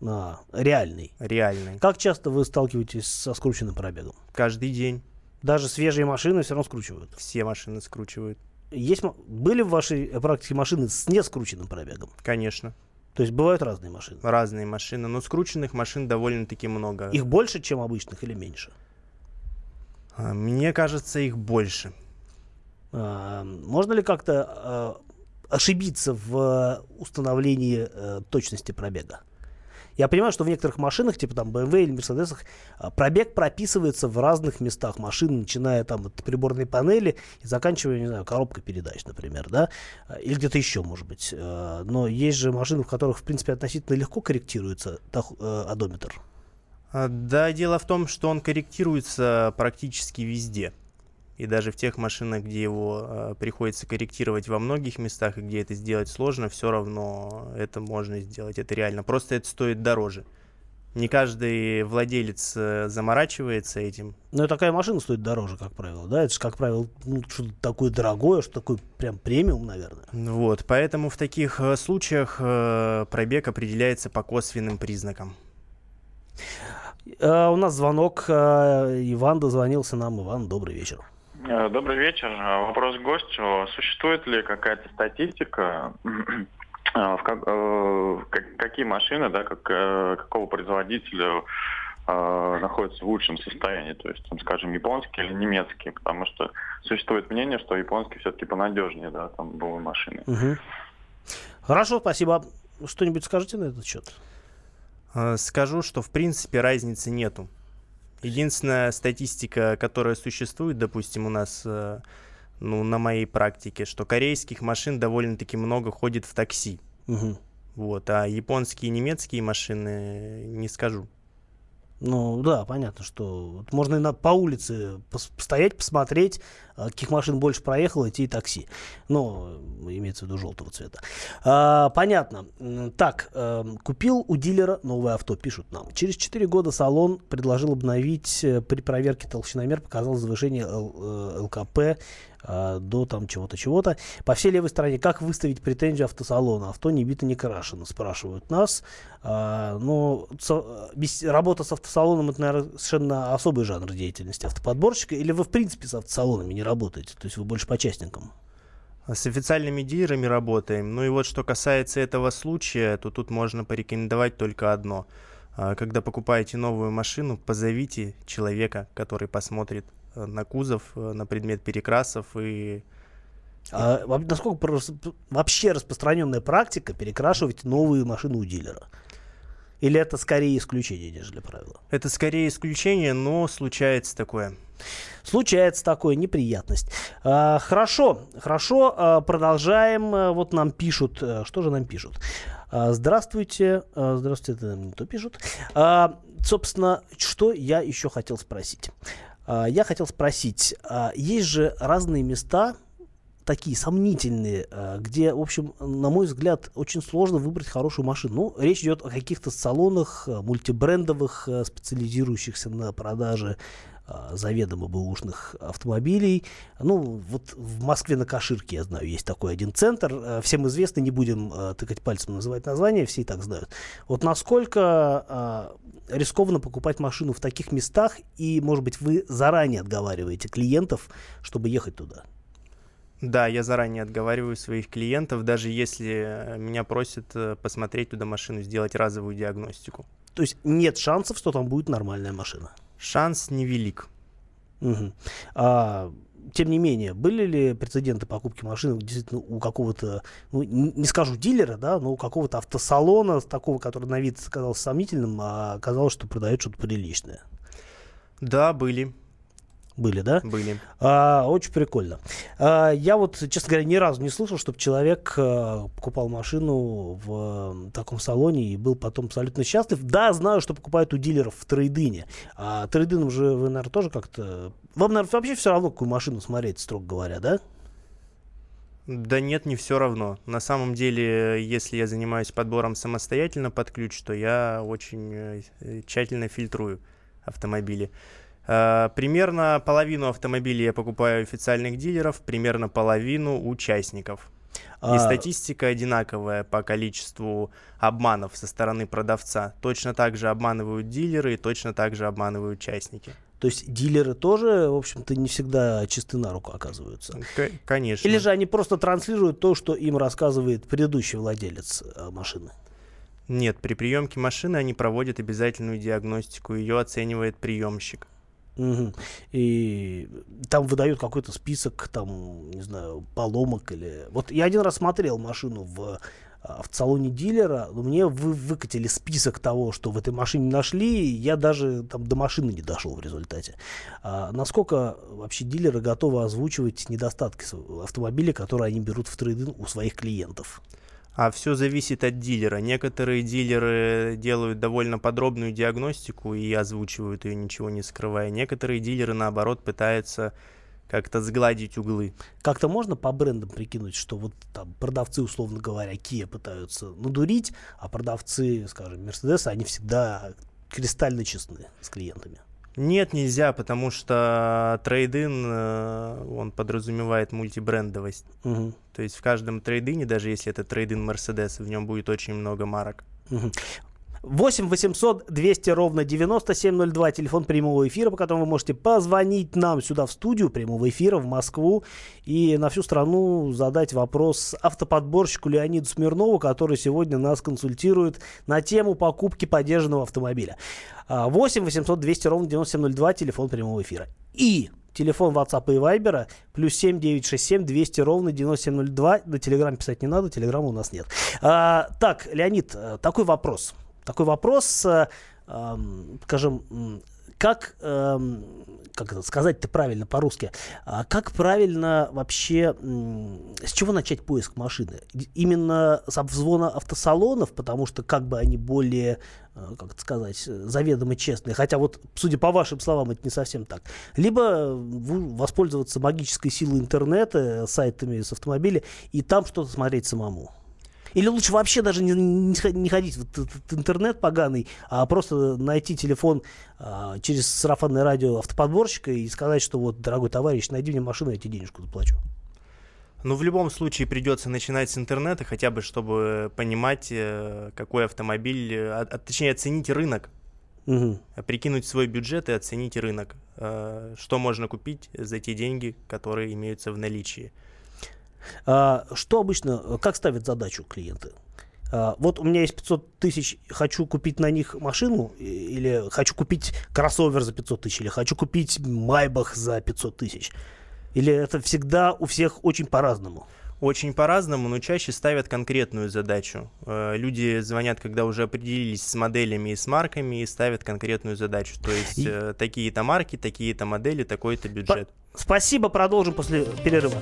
[0.01, 1.13] А, реальный.
[1.19, 1.79] Реальный.
[1.79, 4.15] Как часто вы сталкиваетесь со скрученным пробегом?
[4.33, 5.03] Каждый день.
[5.41, 7.13] Даже свежие машины все равно скручивают?
[7.17, 8.39] Все машины скручивают.
[8.71, 12.09] Есть, были в вашей практике машины с нескрученным пробегом?
[12.23, 12.73] Конечно.
[13.13, 14.19] То есть бывают разные машины?
[14.21, 17.09] Разные машины, но скрученных машин довольно-таки много.
[17.11, 18.71] Их больше, чем обычных или меньше?
[20.17, 21.93] А, мне кажется, их больше.
[22.91, 25.01] А, можно ли как-то а,
[25.49, 29.21] ошибиться в установлении а, точности пробега?
[29.97, 32.35] Я понимаю, что в некоторых машинах, типа там BMW или Mercedes,
[32.77, 38.07] а, пробег прописывается в разных местах машины, начиная там от приборной панели и заканчивая, не
[38.07, 39.69] знаю, коробкой передач, например, да,
[40.07, 41.33] а, или где-то еще, может быть.
[41.37, 46.21] А, но есть же машины, в которых, в принципе, относительно легко корректируется одометр.
[46.93, 50.71] Да, дело в том, что он корректируется практически везде.
[51.37, 55.61] И даже в тех машинах, где его э, приходится корректировать во многих местах, и где
[55.61, 58.57] это сделать сложно, все равно это можно сделать.
[58.57, 59.03] Это реально.
[59.03, 60.25] Просто это стоит дороже.
[60.93, 64.15] Не каждый владелец э, заморачивается этим.
[64.31, 66.23] Но такая машина стоит дороже, как правило, да?
[66.23, 70.05] Это же, как правило, ну, что-то такое дорогое, что такое прям премиум, наверное.
[70.13, 75.35] Вот, поэтому в таких э, случаях э, пробег определяется по косвенным признакам.
[77.19, 78.25] Uh, у нас звонок.
[78.27, 80.21] Иван дозвонился нам.
[80.21, 80.99] Иван, добрый вечер.
[81.47, 82.27] Э, добрый вечер.
[82.27, 83.67] Э, вопрос к гостю.
[83.75, 91.43] Существует ли какая-то статистика, э, в как, какие машины, да, как, какого производителя
[92.07, 96.51] находятся в лучшем состоянии, то есть, там, скажем, японские или немецкие, потому что
[96.83, 100.21] существует мнение, что японские все-таки понадежнее, да, там, было машины.
[100.27, 100.57] Угу.
[101.63, 102.45] Хорошо, спасибо.
[102.85, 104.13] Что-нибудь скажете на этот счет?
[105.37, 107.47] Скажу, что в принципе разницы нету.
[108.25, 111.99] Единственная статистика, которая существует, допустим, у нас, э,
[112.59, 116.79] ну, на моей практике, что корейских машин довольно-таки много ходит в такси.
[117.07, 117.37] Угу.
[117.75, 121.07] Вот, а японские и немецкие машины не скажу.
[122.01, 126.41] Ну да, понятно, что вот можно и на, по улице постоять, посмотреть,
[126.75, 128.67] а, каких машин больше проехало, идти и такси.
[129.07, 130.99] Ну, имеется в виду желтого цвета.
[131.43, 132.45] А, понятно.
[132.97, 135.91] Так, а, купил у дилера новое авто, пишут нам.
[135.93, 141.97] Через 4 года салон предложил обновить э, при проверке толщиномер, показал завышение ЛКП
[142.47, 143.97] э, до там чего-то, чего-то.
[144.23, 146.69] По всей левой стороне, как выставить претензию автосалона?
[146.69, 148.83] Авто не бито, не крашено, спрашивают нас.
[149.23, 155.15] А, но со, без, работа с автосалоном, это, наверное, совершенно особый жанр деятельности автоподборщика.
[155.15, 157.13] Или вы, в принципе, с автосалонами не работаете?
[157.19, 158.31] То есть вы больше по частникам?
[159.07, 160.95] С официальными дилерами работаем.
[160.95, 165.07] Ну и вот что касается этого случая, то тут можно порекомендовать только одно.
[165.57, 171.61] А, когда покупаете новую машину, позовите человека, который посмотрит Э, на кузов, э, на предмет
[171.61, 172.83] перекрасов и...
[173.71, 174.67] А насколько
[175.31, 178.89] вообще распространенная практика перекрашивать новые машины у дилера?
[179.81, 181.81] Или это скорее исключение, нежели правило?
[181.89, 184.53] Это скорее исключение, но случается такое.
[185.23, 186.91] Случается такое, неприятность.
[187.23, 190.11] А, хорошо, хорошо, а, продолжаем.
[190.33, 192.19] Вот нам пишут, что же нам пишут?
[192.75, 193.83] А, здравствуйте.
[193.95, 195.39] А, здравствуйте, это не то пишут.
[195.73, 198.91] А, собственно, что я еще хотел спросить?
[199.45, 202.75] А, я хотел спросить, а, есть же разные места,
[203.43, 208.35] такие сомнительные, а, где, в общем, на мой взгляд, очень сложно выбрать хорошую машину.
[208.35, 213.57] Ну, речь идет о каких-то салонах мультибрендовых, специализирующихся на продаже
[214.33, 216.43] заведомо бэушных автомобилей.
[216.79, 220.43] Ну, вот в Москве на Каширке, я знаю, есть такой один центр.
[220.43, 223.69] Всем известный, не будем тыкать пальцем называть название, все и так знают.
[224.07, 225.75] Вот насколько
[226.07, 231.09] рискованно покупать машину в таких местах, и, может быть, вы заранее отговариваете клиентов,
[231.41, 232.23] чтобы ехать туда?
[233.21, 238.93] Да, я заранее отговариваю своих клиентов, даже если меня просят э, посмотреть туда машину, сделать
[238.93, 240.05] разовую диагностику.
[240.33, 242.71] То есть нет шансов, что там будет нормальная машина?
[242.97, 244.07] Шанс невелик.
[244.81, 245.13] Угу.
[245.55, 246.13] А
[246.55, 251.75] тем не менее, были ли прецеденты покупки машины действительно у какого-то, ну, не скажу дилера,
[251.75, 256.61] да, но у какого-то автосалона, такого, который на вид казался сомнительным, а оказалось, что продает
[256.61, 257.43] что-то приличное?
[258.39, 259.13] Да, были.
[259.97, 260.41] Были, да?
[260.43, 260.79] Были.
[260.99, 262.19] А, очень прикольно.
[262.59, 267.31] А, я вот, честно говоря, ни разу не слышал, чтобы человек а, покупал машину в
[267.31, 270.03] а, таком салоне и был потом абсолютно счастлив.
[270.03, 272.25] Да, знаю, что покупают у дилеров в трейдине.
[272.57, 274.73] А трейдином же вы, наверное, тоже как-то...
[274.95, 277.59] Вам, наверное, вообще все равно, какую машину смотреть, строго говоря, да?
[279.07, 280.39] Да нет, не все равно.
[280.45, 285.61] На самом деле, если я занимаюсь подбором самостоятельно под ключ, то я очень э,
[286.05, 286.99] тщательно фильтрую
[287.43, 288.09] автомобили.
[288.67, 294.49] Э, примерно половину автомобилей я покупаю у официальных дилеров, примерно половину участников.
[295.01, 295.19] И а...
[295.19, 299.75] статистика одинаковая по количеству обманов со стороны продавца.
[299.81, 303.31] Точно так же обманывают дилеры и точно так же обманывают участники.
[303.59, 307.39] То есть дилеры тоже, в общем-то, не всегда чисты на руку оказываются.
[307.55, 308.27] К- конечно.
[308.27, 312.71] Или же они просто транслируют то, что им рассказывает предыдущий владелец э, машины?
[313.47, 318.27] Нет, при приемке машины они проводят обязательную диагностику, ее оценивает приемщик.
[318.77, 319.13] Угу.
[319.51, 320.29] И
[320.69, 324.27] там выдают какой-то список, там, не знаю, поломок или...
[324.31, 326.19] Вот я один раз смотрел машину в
[326.67, 331.29] а, в салоне дилера, но мне вы выкатили список того, что в этой машине нашли,
[331.29, 333.75] и я даже там до машины не дошел в результате.
[334.23, 337.65] А насколько вообще дилеры готовы озвучивать недостатки
[338.03, 340.81] автомобиля, которые они берут в трейдинг у своих клиентов?
[341.35, 342.77] А все зависит от дилера.
[342.77, 348.49] Некоторые дилеры делают довольно подробную диагностику и озвучивают ее, ничего не скрывая.
[348.49, 350.53] Некоторые дилеры, наоборот, пытаются
[351.09, 352.33] как-то сгладить углы.
[352.61, 358.07] Как-то можно по брендам прикинуть, что вот там продавцы, условно говоря, Kia пытаются надурить, а
[358.07, 360.53] продавцы, скажем, Mercedes, они всегда
[360.89, 362.59] кристально честны с клиентами?
[362.97, 368.45] Нет, нельзя, потому что трейдин, э, он подразумевает мультибрендовость.
[368.63, 368.93] Угу.
[369.13, 372.85] То есть в каждом трейдине, даже если это трейдин Mercedes, в нем будет очень много
[372.85, 373.23] марок.
[373.51, 373.71] Угу.
[374.45, 380.27] 8 800 200 ровно 9702, телефон прямого эфира, по которому вы можете позвонить нам сюда
[380.27, 382.03] в студию прямого эфира в Москву
[382.45, 389.15] и на всю страну задать вопрос автоподборщику Леониду Смирнову, который сегодня нас консультирует на тему
[389.15, 390.77] покупки поддержанного автомобиля.
[391.27, 394.27] 8 800 200 ровно 9702, телефон прямого эфира.
[394.53, 399.41] И телефон WhatsApp и Viber плюс 7 967 200 ровно 9702.
[399.45, 401.25] На Телеграм писать не надо, Телеграма у нас нет.
[401.63, 405.27] А, так, Леонид, э, такой вопрос такой вопрос, э,
[406.43, 407.21] скажем,
[407.57, 408.65] как, эм,
[409.13, 410.71] как это сказать-то правильно по-русски,
[411.05, 415.21] а как правильно вообще, с чего начать поиск машины?
[415.53, 419.39] Именно с обзвона автосалонов, потому что как бы они более,
[419.73, 423.85] э, как это сказать, заведомо честные, хотя вот, судя по вашим словам, это не совсем
[423.85, 424.03] так.
[424.35, 430.71] Либо воспользоваться магической силой интернета, сайтами с автомобиля, и там что-то смотреть самому.
[431.35, 436.63] Или лучше вообще даже не, не ходить в этот интернет поганый, а просто найти телефон
[436.97, 441.57] а, через сарафанное радио автоподборщика и сказать, что вот, дорогой товарищ, найди мне машину, я
[441.57, 442.37] тебе денежку заплачу.
[443.43, 448.97] Ну, в любом случае придется начинать с интернета, хотя бы чтобы понимать, э, какой автомобиль,
[448.97, 450.49] а, а, точнее оценить рынок,
[451.05, 451.39] угу.
[451.67, 457.11] прикинуть свой бюджет и оценить рынок, э, что можно купить за те деньги, которые имеются
[457.11, 457.73] в наличии.
[458.85, 461.51] А, что обычно, как ставят задачу клиенты?
[462.11, 466.93] А, вот у меня есть 500 тысяч, хочу купить на них машину, или хочу купить
[467.13, 470.71] кроссовер за 500 тысяч, или хочу купить Майбах за 500 тысяч.
[471.33, 473.67] Или это всегда у всех очень по-разному?
[474.01, 476.91] Очень по-разному, но чаще ставят конкретную задачу.
[477.05, 481.95] Э, люди звонят, когда уже определились с моделями и с марками, и ставят конкретную задачу.
[482.01, 482.47] То есть и...
[482.47, 485.29] Э, такие-то марки, такие-то модели, такой-то бюджет.
[485.53, 487.41] Спасибо, продолжим после перерыва.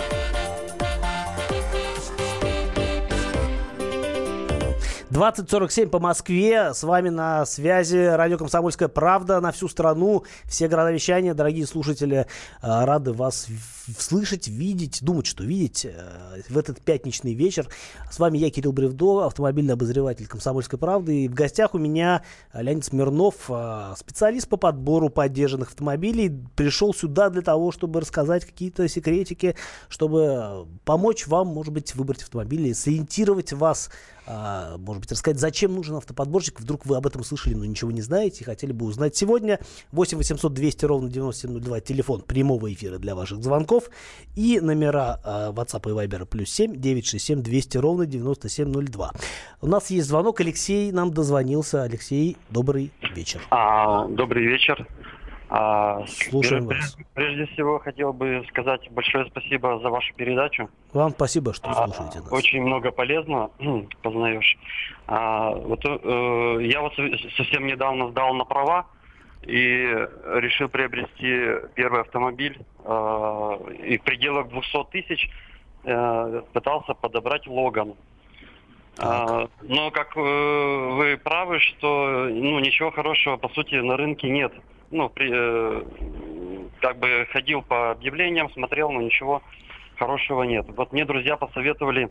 [5.11, 6.73] 2047 по Москве.
[6.73, 10.23] С вами на связи радио «Комсомольская правда» на всю страну.
[10.45, 12.27] Все города вещания, дорогие слушатели,
[12.61, 13.47] э, рады вас
[13.97, 17.67] слышать, видеть, думать, что видеть э, в этот пятничный вечер.
[18.11, 21.25] С вами я, Кирилл Бревдо, автомобильный обозреватель «Комсомольской правды».
[21.25, 22.23] И в гостях у меня
[22.53, 26.31] Леонид Смирнов, э, специалист по подбору поддержанных автомобилей.
[26.55, 29.55] Пришел сюда для того, чтобы рассказать какие-то секретики,
[29.89, 33.89] чтобы помочь вам, может быть, выбрать автомобили, сориентировать вас
[34.27, 36.61] может быть, рассказать, зачем нужен автоподборщик.
[36.61, 39.59] Вдруг вы об этом слышали, но ничего не знаете и хотели бы узнать сегодня.
[39.91, 43.70] 8 800 200 ровно 9702, телефон прямого эфира для ваших звонков.
[44.35, 49.11] И номера э, WhatsApp и Viber плюс 7 967 200 ровно 9702.
[49.61, 50.39] У нас есть звонок.
[50.39, 51.83] Алексей нам дозвонился.
[51.83, 53.41] Алексей, добрый вечер.
[53.49, 54.87] А, добрый вечер.
[55.53, 56.97] А, Слушаем прежде, вас.
[57.13, 60.69] Прежде всего, хотел бы сказать большое спасибо за вашу передачу.
[60.93, 62.31] Вам спасибо, что а, слушаете нас.
[62.31, 63.51] Очень много полезного
[64.01, 64.57] познаешь.
[65.07, 66.93] А, вот, э, я вот
[67.35, 68.87] совсем недавно сдал на права
[69.43, 72.59] и решил приобрести первый автомобиль.
[72.83, 75.29] Э, и в пределах 200 тысяч
[75.83, 77.95] э, пытался подобрать Логан.
[78.97, 84.53] А, но как э, вы правы, что ну, ничего хорошего по сути на рынке нет
[84.91, 85.83] ну, при, э,
[86.79, 89.41] как бы ходил по объявлениям, смотрел, но ничего
[89.97, 90.65] хорошего нет.
[90.69, 92.09] Вот мне друзья посоветовали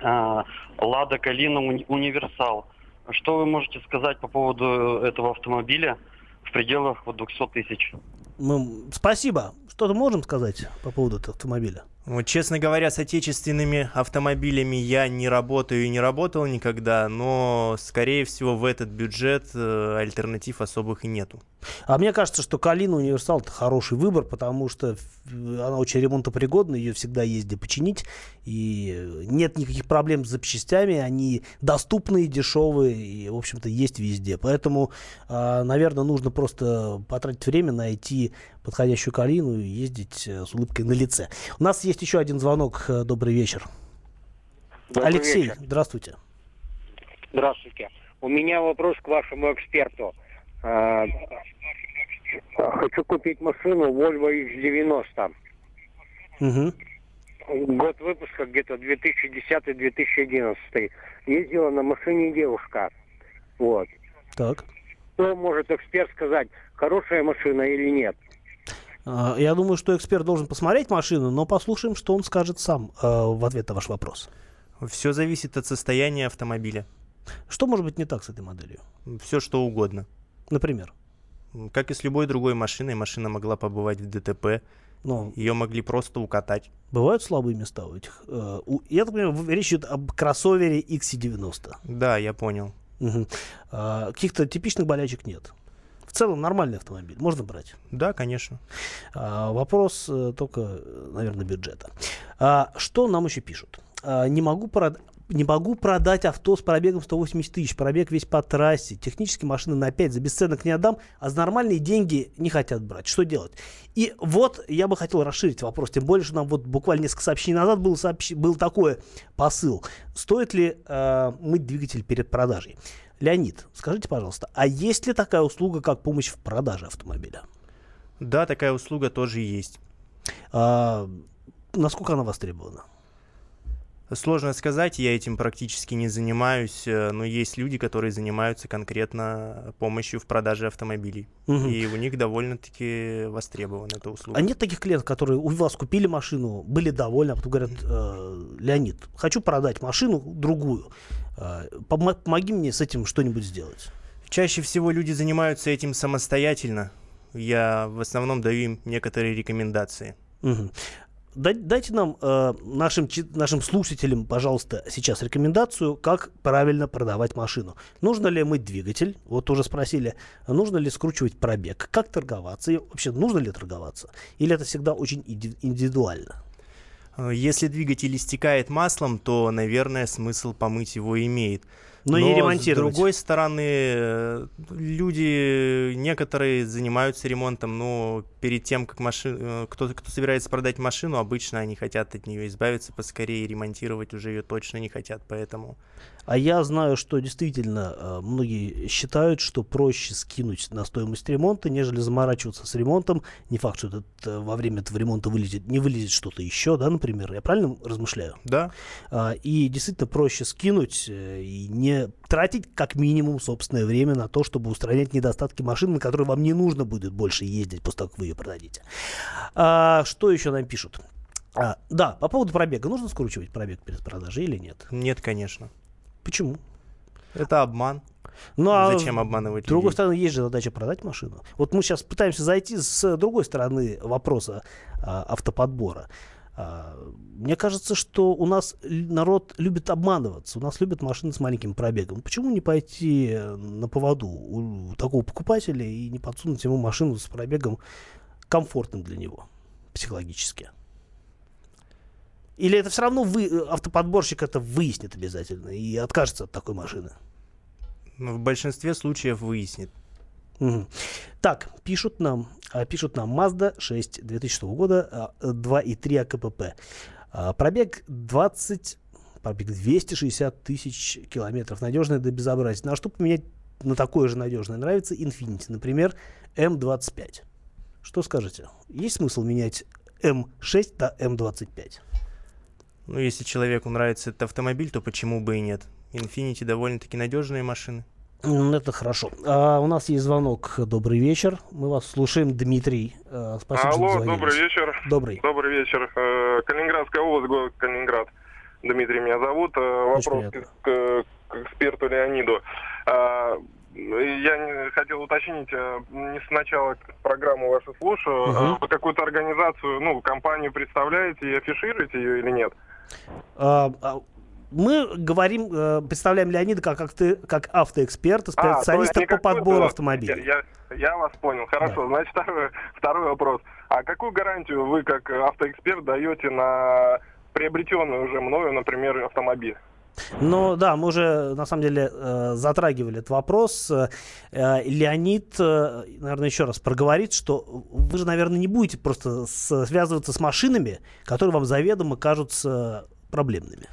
[0.00, 0.42] э,
[0.78, 2.66] Лада Калина уни- Универсал.
[3.10, 5.98] Что вы можете сказать по поводу этого автомобиля
[6.46, 7.92] в пределах вот 200 тысяч?
[8.38, 9.54] Ну, спасибо.
[9.68, 11.84] Что-то можем сказать по поводу автомобиля?
[12.06, 18.24] Вот, честно говоря, с отечественными автомобилями я не работаю и не работал никогда, но, скорее
[18.24, 21.40] всего, в этот бюджет э, альтернатив особых и нету.
[21.84, 24.96] А мне кажется, что Калина Универсал это хороший выбор, потому что
[25.28, 28.04] она очень ремонтопригодна, ее всегда есть починить,
[28.44, 34.38] и нет никаких проблем с запчастями, они доступные, дешевые, и, в общем-то, есть везде.
[34.38, 34.92] Поэтому,
[35.28, 38.32] а, наверное, нужно просто потратить время, найти
[38.66, 41.28] подходящую Калину и ездить э, с улыбкой на лице.
[41.60, 42.86] У нас есть еще один звонок.
[42.88, 43.62] Э, добрый вечер.
[44.88, 45.54] Добрый Алексей, вечер.
[45.60, 46.16] здравствуйте.
[47.32, 47.88] Здравствуйте.
[48.20, 50.12] У меня вопрос к вашему эксперту.
[50.64, 51.06] А,
[52.56, 55.32] хочу купить машину Volvo X90.
[56.40, 56.72] Угу.
[57.76, 60.90] Год выпуска где-то 2010-2011.
[61.26, 62.90] Ездила на машине девушка.
[63.60, 63.86] Вот.
[64.34, 64.64] Так.
[65.14, 68.16] Что может эксперт сказать, хорошая машина или нет?
[69.06, 73.06] А, я думаю, что эксперт должен посмотреть машину, но послушаем, что он скажет сам э,
[73.06, 74.28] в ответ на ваш вопрос.
[74.88, 76.86] Все зависит от состояния автомобиля.
[77.48, 78.80] Что может быть не так с этой моделью?
[79.22, 80.06] Все что угодно.
[80.50, 80.92] Например?
[81.72, 84.62] Как и с любой другой машиной, машина могла побывать в ДТП.
[85.04, 85.32] Но...
[85.36, 86.70] Ее могли просто укатать.
[86.90, 88.24] Бывают слабые места у этих?
[88.26, 91.76] Э, я так понимаю, речь идет об кроссовере XC90.
[91.84, 92.74] Да, я понял.
[92.98, 93.26] Угу.
[93.70, 95.52] А, каких-то типичных болячек нет?
[96.16, 97.74] В целом нормальный автомобиль, можно брать?
[97.90, 98.58] Да, конечно.
[99.14, 100.80] А, вопрос э, только,
[101.12, 101.90] наверное, бюджета.
[102.38, 103.80] А, что нам еще пишут?
[104.02, 108.42] А, не могу продать не могу продать авто с пробегом 180 тысяч, пробег весь по
[108.42, 112.80] трассе, технически машины на 5 за бесценок не отдам, а за нормальные деньги не хотят
[112.82, 113.08] брать.
[113.08, 113.52] Что делать?
[113.96, 117.58] И вот я бы хотел расширить вопрос, тем более, что нам вот буквально несколько сообщений
[117.58, 118.32] назад был, сообщ...
[118.32, 118.98] был такой
[119.34, 119.84] посыл.
[120.14, 122.78] Стоит ли э, мыть двигатель перед продажей?
[123.20, 127.42] Леонид, скажите, пожалуйста, а есть ли такая услуга, как помощь в продаже автомобиля?
[128.20, 129.80] Да, такая услуга тоже есть.
[130.52, 131.08] А,
[131.72, 132.84] насколько она востребована?
[134.12, 140.20] Сложно сказать, я этим практически не занимаюсь, э, но есть люди, которые занимаются конкретно помощью
[140.20, 141.26] в продаже автомобилей.
[141.48, 141.66] Угу.
[141.66, 144.38] И у них довольно-таки востребована эта услуга.
[144.38, 148.42] А нет таких клиентов, которые у вас купили машину, были довольны, а потом говорят, э,
[148.60, 150.92] Леонид, хочу продать машину другую,
[151.88, 153.88] помоги мне с этим что-нибудь сделать.
[154.28, 156.90] Чаще всего люди занимаются этим самостоятельно.
[157.32, 160.14] Я в основном даю им некоторые рекомендации.
[160.42, 160.70] Угу.
[161.36, 167.76] Дайте нам, э, нашим, нашим слушателям, пожалуйста, сейчас рекомендацию, как правильно продавать машину.
[168.00, 169.18] Нужно ли мыть двигатель?
[169.26, 170.14] Вот уже спросили.
[170.48, 171.88] Нужно ли скручивать пробег?
[171.90, 172.72] Как торговаться?
[172.72, 174.08] И вообще, нужно ли торговаться?
[174.38, 176.42] Или это всегда очень индивидуально?
[177.16, 181.62] Э, если двигатель истекает маслом, то, наверное, смысл помыть его имеет.
[182.04, 182.92] Но, Но не ремонтировать.
[182.92, 190.10] С другой стороны, э, люди некоторые занимаются ремонтом, но перед тем, как машина, кто, кто
[190.10, 194.88] собирается продать машину, обычно они хотят от нее избавиться поскорее, ремонтировать уже ее точно не
[194.88, 195.76] хотят, поэтому.
[196.26, 202.00] А я знаю, что действительно э, многие считают, что проще скинуть на стоимость ремонта, нежели
[202.00, 203.22] заморачиваться с ремонтом.
[203.48, 206.90] Не факт, что этот, э, во время этого ремонта вылезет, не вылезет что-то еще, да,
[206.90, 207.32] например.
[207.32, 208.34] Я правильно размышляю?
[208.44, 208.72] Да.
[209.10, 214.70] А, и действительно проще скинуть и не тратить как минимум собственное время на то, чтобы
[214.70, 218.26] устранять недостатки машины, на которые вам не нужно будет больше ездить после того, как вы
[218.26, 218.82] ее продадите.
[219.54, 221.00] А, что еще нам пишут?
[221.54, 222.88] А, да, по поводу пробега.
[222.88, 224.86] Нужно скручивать пробег перед продажей или нет?
[224.90, 225.70] Нет, конечно.
[226.26, 226.56] Почему?
[227.34, 228.02] Это обман.
[228.56, 231.40] Ну, а Зачем обманывать С другой стороны, есть же задача продать машину.
[231.56, 234.64] Вот мы сейчас пытаемся зайти с другой стороны вопроса
[235.00, 236.08] а, автоподбора.
[236.56, 240.58] А, мне кажется, что у нас народ любит обманываться.
[240.58, 242.22] У нас любят машины с маленьким пробегом.
[242.22, 247.78] Почему не пойти на поводу у такого покупателя и не подсунуть ему машину с пробегом
[248.48, 249.48] комфортным для него
[249.94, 250.70] психологически?
[252.56, 257.10] Или это все равно вы, э, автоподборщик это выяснит обязательно и откажется от такой машины?
[258.18, 259.90] Ну, в большинстве случаев выяснит.
[260.58, 260.86] Угу.
[261.42, 266.62] Так, пишут нам, а, пишут нам Mazda 6 2006 года, 2.3 АКПП.
[267.30, 268.98] А, пробег 20,
[269.42, 271.82] пробег 260 тысяч километров.
[271.82, 272.86] Надежное до безобразия.
[272.86, 273.44] На что поменять
[273.82, 274.78] на такое же надежное?
[274.78, 276.14] Нравится Infiniti, например,
[276.54, 277.42] M25.
[278.00, 278.68] Что скажете?
[278.88, 279.84] Есть смысл менять
[280.22, 282.00] M6 на M25?
[283.06, 285.82] Ну, если человеку нравится этот автомобиль, то почему бы и нет?
[286.12, 288.04] Infiniti довольно-таки надежные машины.
[288.42, 289.30] Это хорошо.
[289.46, 290.74] А, у нас есть звонок.
[290.78, 291.58] Добрый вечер.
[291.72, 293.14] Мы вас слушаем, Дмитрий.
[293.30, 295.02] А, спасибо, Алло, что добрый вечер.
[295.08, 295.40] Добрый.
[295.42, 296.10] Добрый вечер.
[296.14, 298.28] Э, Калининградская область, город Калининград.
[298.82, 299.76] Дмитрий меня зовут.
[299.76, 300.44] Э, вопрос
[300.82, 302.60] к, к эксперту Леониду.
[303.06, 303.56] А,
[303.94, 308.78] я хотел уточнить, э, не сначала программу вашу слушаю, угу.
[308.80, 312.72] а какую-то организацию, ну, компанию представляете и афишируете ее или нет?
[312.74, 312.85] А,
[314.70, 319.84] мы говорим, э, представляем Леонида как, как, ты, как автоэксперта, а, специалиста а, по подбору
[319.84, 320.44] автомобилей.
[320.44, 321.66] Я, я, я вас понял.
[321.66, 322.02] Хорошо.
[322.02, 322.08] Да.
[322.08, 323.62] Значит, второй, второй вопрос.
[323.88, 327.20] А какую гарантию вы как автоэксперт даете на
[327.52, 329.76] приобретенный уже мною, например, автомобиль?
[330.40, 333.90] Ну да, мы уже на самом деле э, затрагивали этот вопрос.
[333.90, 334.08] Э,
[334.84, 340.40] Леонид, э, наверное, еще раз проговорит, что вы же, наверное, не будете просто связываться с
[340.40, 343.86] машинами, которые вам заведомо кажутся проблемными.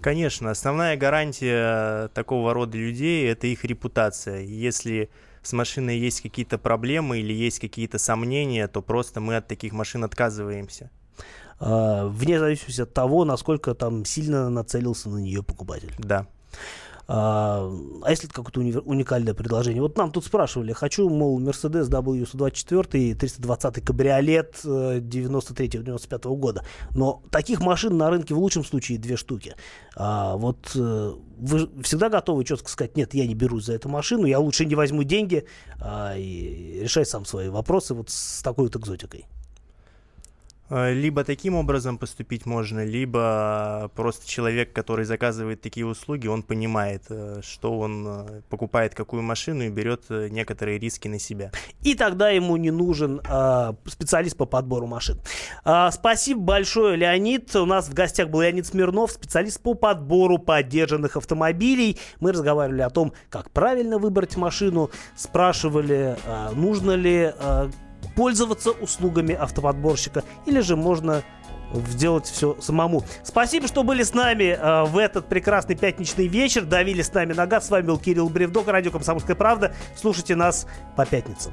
[0.00, 4.40] Конечно, основная гарантия такого рода людей– это их репутация.
[4.40, 5.10] Если
[5.42, 10.04] с машиной есть какие-то проблемы или есть какие-то сомнения, то просто мы от таких машин
[10.04, 10.90] отказываемся.
[11.60, 15.92] А, вне зависимости от того, насколько там сильно нацелился на нее покупатель.
[15.98, 16.26] Да.
[17.10, 19.80] А, а если это какое-то уни- уникальное предложение?
[19.80, 26.64] Вот нам тут спрашивали, хочу, мол, Mercedes W124 320 кабриолет 93-95 э, года.
[26.94, 29.56] Но таких машин на рынке в лучшем случае две штуки.
[29.96, 34.26] А, вот э, вы всегда готовы четко сказать, нет, я не берусь за эту машину,
[34.26, 35.46] я лучше не возьму деньги
[35.80, 39.24] а, и решай сам свои вопросы вот с такой вот экзотикой.
[40.70, 47.04] Э, либо таким образом поступить можно, либо просто человек, который заказывает такие услуги, он понимает,
[47.10, 51.50] э, что он э, покупает какую машину и берет некоторые риски на себя.
[51.82, 55.18] И тогда ему не нужен э, специалист по подбору машин.
[55.64, 57.54] Э, спасибо большое, Леонид.
[57.56, 61.98] У нас в гостях был Леонид Смирнов, специалист по подбору поддержанных автомобилей.
[62.20, 67.70] Мы разговаривали о том, как правильно выбрать машину, спрашивали, э, нужно ли э,
[68.14, 71.22] пользоваться услугами автоподборщика, или же можно
[71.72, 73.04] сделать все самому.
[73.22, 76.64] Спасибо, что были с нами э, в этот прекрасный пятничный вечер.
[76.64, 77.66] Давили с нами на газ.
[77.66, 79.74] С вами был Кирилл Бревдок, радио «Комсомольская правда».
[79.96, 81.52] Слушайте нас по пятницам.